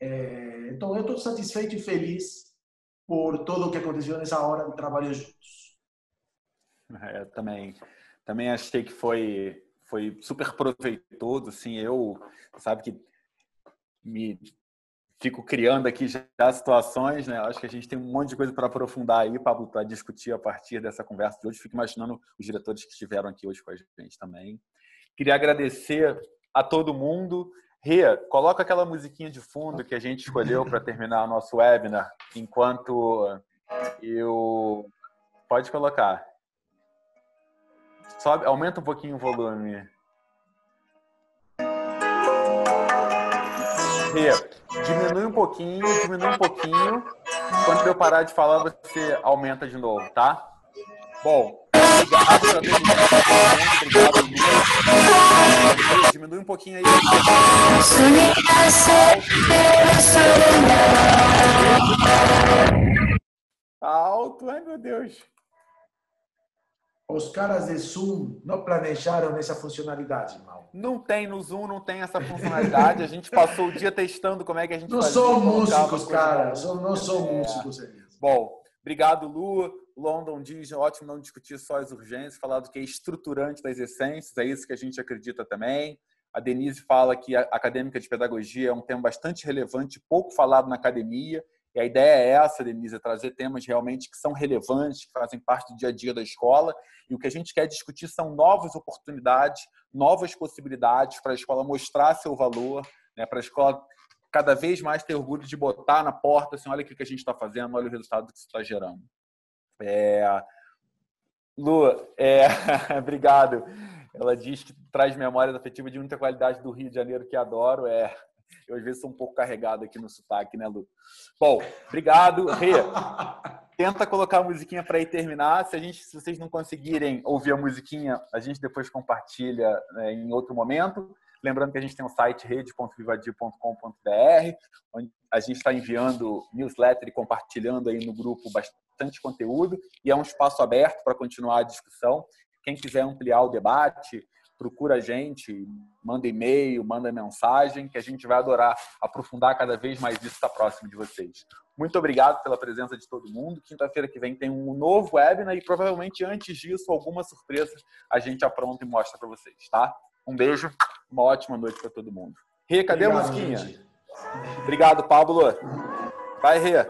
[0.00, 2.52] é, então, eu estou satisfeito e feliz
[3.06, 5.78] por tudo o que aconteceu nessa hora de trabalho juntos.
[7.02, 7.74] É, também,
[8.24, 11.48] também achei que foi, foi super proveitoso.
[11.48, 12.18] Assim, eu,
[12.58, 13.00] sabe que
[14.02, 14.38] me
[15.20, 17.38] fico criando aqui já situações, né?
[17.38, 20.32] Acho que a gente tem um monte de coisa para aprofundar aí, Pablo, para discutir
[20.32, 21.58] a partir dessa conversa de hoje.
[21.58, 24.60] Fico imaginando os diretores que estiveram aqui hoje com a gente também.
[25.16, 26.20] Queria agradecer
[26.52, 27.50] a todo mundo.
[27.84, 32.10] Ria, coloca aquela musiquinha de fundo que a gente escolheu para terminar o nosso webinar,
[32.34, 33.38] enquanto
[34.02, 34.86] eu.
[35.46, 36.24] Pode colocar.
[38.18, 39.86] Sobe, aumenta um pouquinho o volume.
[44.14, 44.32] Ria,
[44.86, 47.04] diminui um pouquinho, diminui um pouquinho.
[47.66, 50.42] Quando eu parar de falar, você aumenta de novo, tá?
[51.22, 51.63] Bom,
[52.02, 52.94] Obrigado, obrigado,
[56.12, 56.84] Diminui um pouquinho aí.
[63.80, 65.22] Alto, ai meu Deus.
[67.06, 70.70] Os caras de Zoom não planejaram essa funcionalidade, mal.
[70.72, 73.02] Não tem no Zoom, não tem essa funcionalidade.
[73.02, 75.12] A gente passou o dia testando como é que a gente não fazia.
[75.12, 76.52] Sou músicos, cara.
[76.80, 77.32] Não sou é.
[77.32, 77.78] músicos.
[78.18, 79.83] Bom, obrigado, Lu.
[79.96, 84.36] London diz, ótimo não discutir só as urgências, falar do que é estruturante das essências,
[84.36, 85.98] é isso que a gente acredita também.
[86.32, 90.68] A Denise fala que a acadêmica de pedagogia é um tema bastante relevante, pouco falado
[90.68, 95.06] na academia, e a ideia é essa, Denise, é trazer temas realmente que são relevantes,
[95.06, 96.74] que fazem parte do dia a dia da escola,
[97.08, 101.62] e o que a gente quer discutir são novas oportunidades, novas possibilidades para a escola
[101.62, 102.84] mostrar seu valor,
[103.16, 103.80] né, para a escola
[104.32, 107.20] cada vez mais ter orgulho de botar na porta, assim, olha o que a gente
[107.20, 109.00] está fazendo, olha o resultado que isso está gerando.
[109.80, 110.42] É...
[111.56, 112.46] Lu, é...
[112.98, 113.64] obrigado.
[114.14, 117.86] Ela diz que traz memórias afetivas de muita qualidade do Rio de Janeiro que adoro.
[117.86, 118.14] É,
[118.68, 120.86] Eu, às vezes, sou um pouco carregado aqui no sotaque, né, Lu?
[121.38, 122.46] Bom, obrigado.
[122.46, 122.72] Rê,
[123.76, 125.66] tenta colocar a musiquinha para ir terminar.
[125.66, 130.12] Se, a gente, se vocês não conseguirem ouvir a musiquinha, a gente depois compartilha né,
[130.12, 131.14] em outro momento.
[131.44, 134.56] Lembrando que a gente tem o site rede.vivadio.com.br,
[134.94, 140.16] onde a gente está enviando newsletter e compartilhando aí no grupo bastante conteúdo e é
[140.16, 142.24] um espaço aberto para continuar a discussão.
[142.62, 144.26] Quem quiser ampliar o debate,
[144.56, 145.66] procura a gente,
[146.02, 150.48] manda e-mail, manda mensagem, que a gente vai adorar aprofundar cada vez mais isso está
[150.48, 151.44] próximo de vocês.
[151.76, 153.60] Muito obrigado pela presença de todo mundo.
[153.60, 157.74] Quinta-feira que vem tem um novo webinar e provavelmente antes disso alguma surpresa
[158.10, 159.94] a gente apronta e mostra para vocês, tá?
[160.26, 160.70] Um beijo,
[161.14, 162.34] uma ótima noite para todo mundo.
[162.68, 163.56] Rê, cadê Obrigado, a musiquinha?
[163.56, 163.80] Gente.
[164.62, 165.42] Obrigado, Pablo.
[166.42, 166.84] Vai, Rê.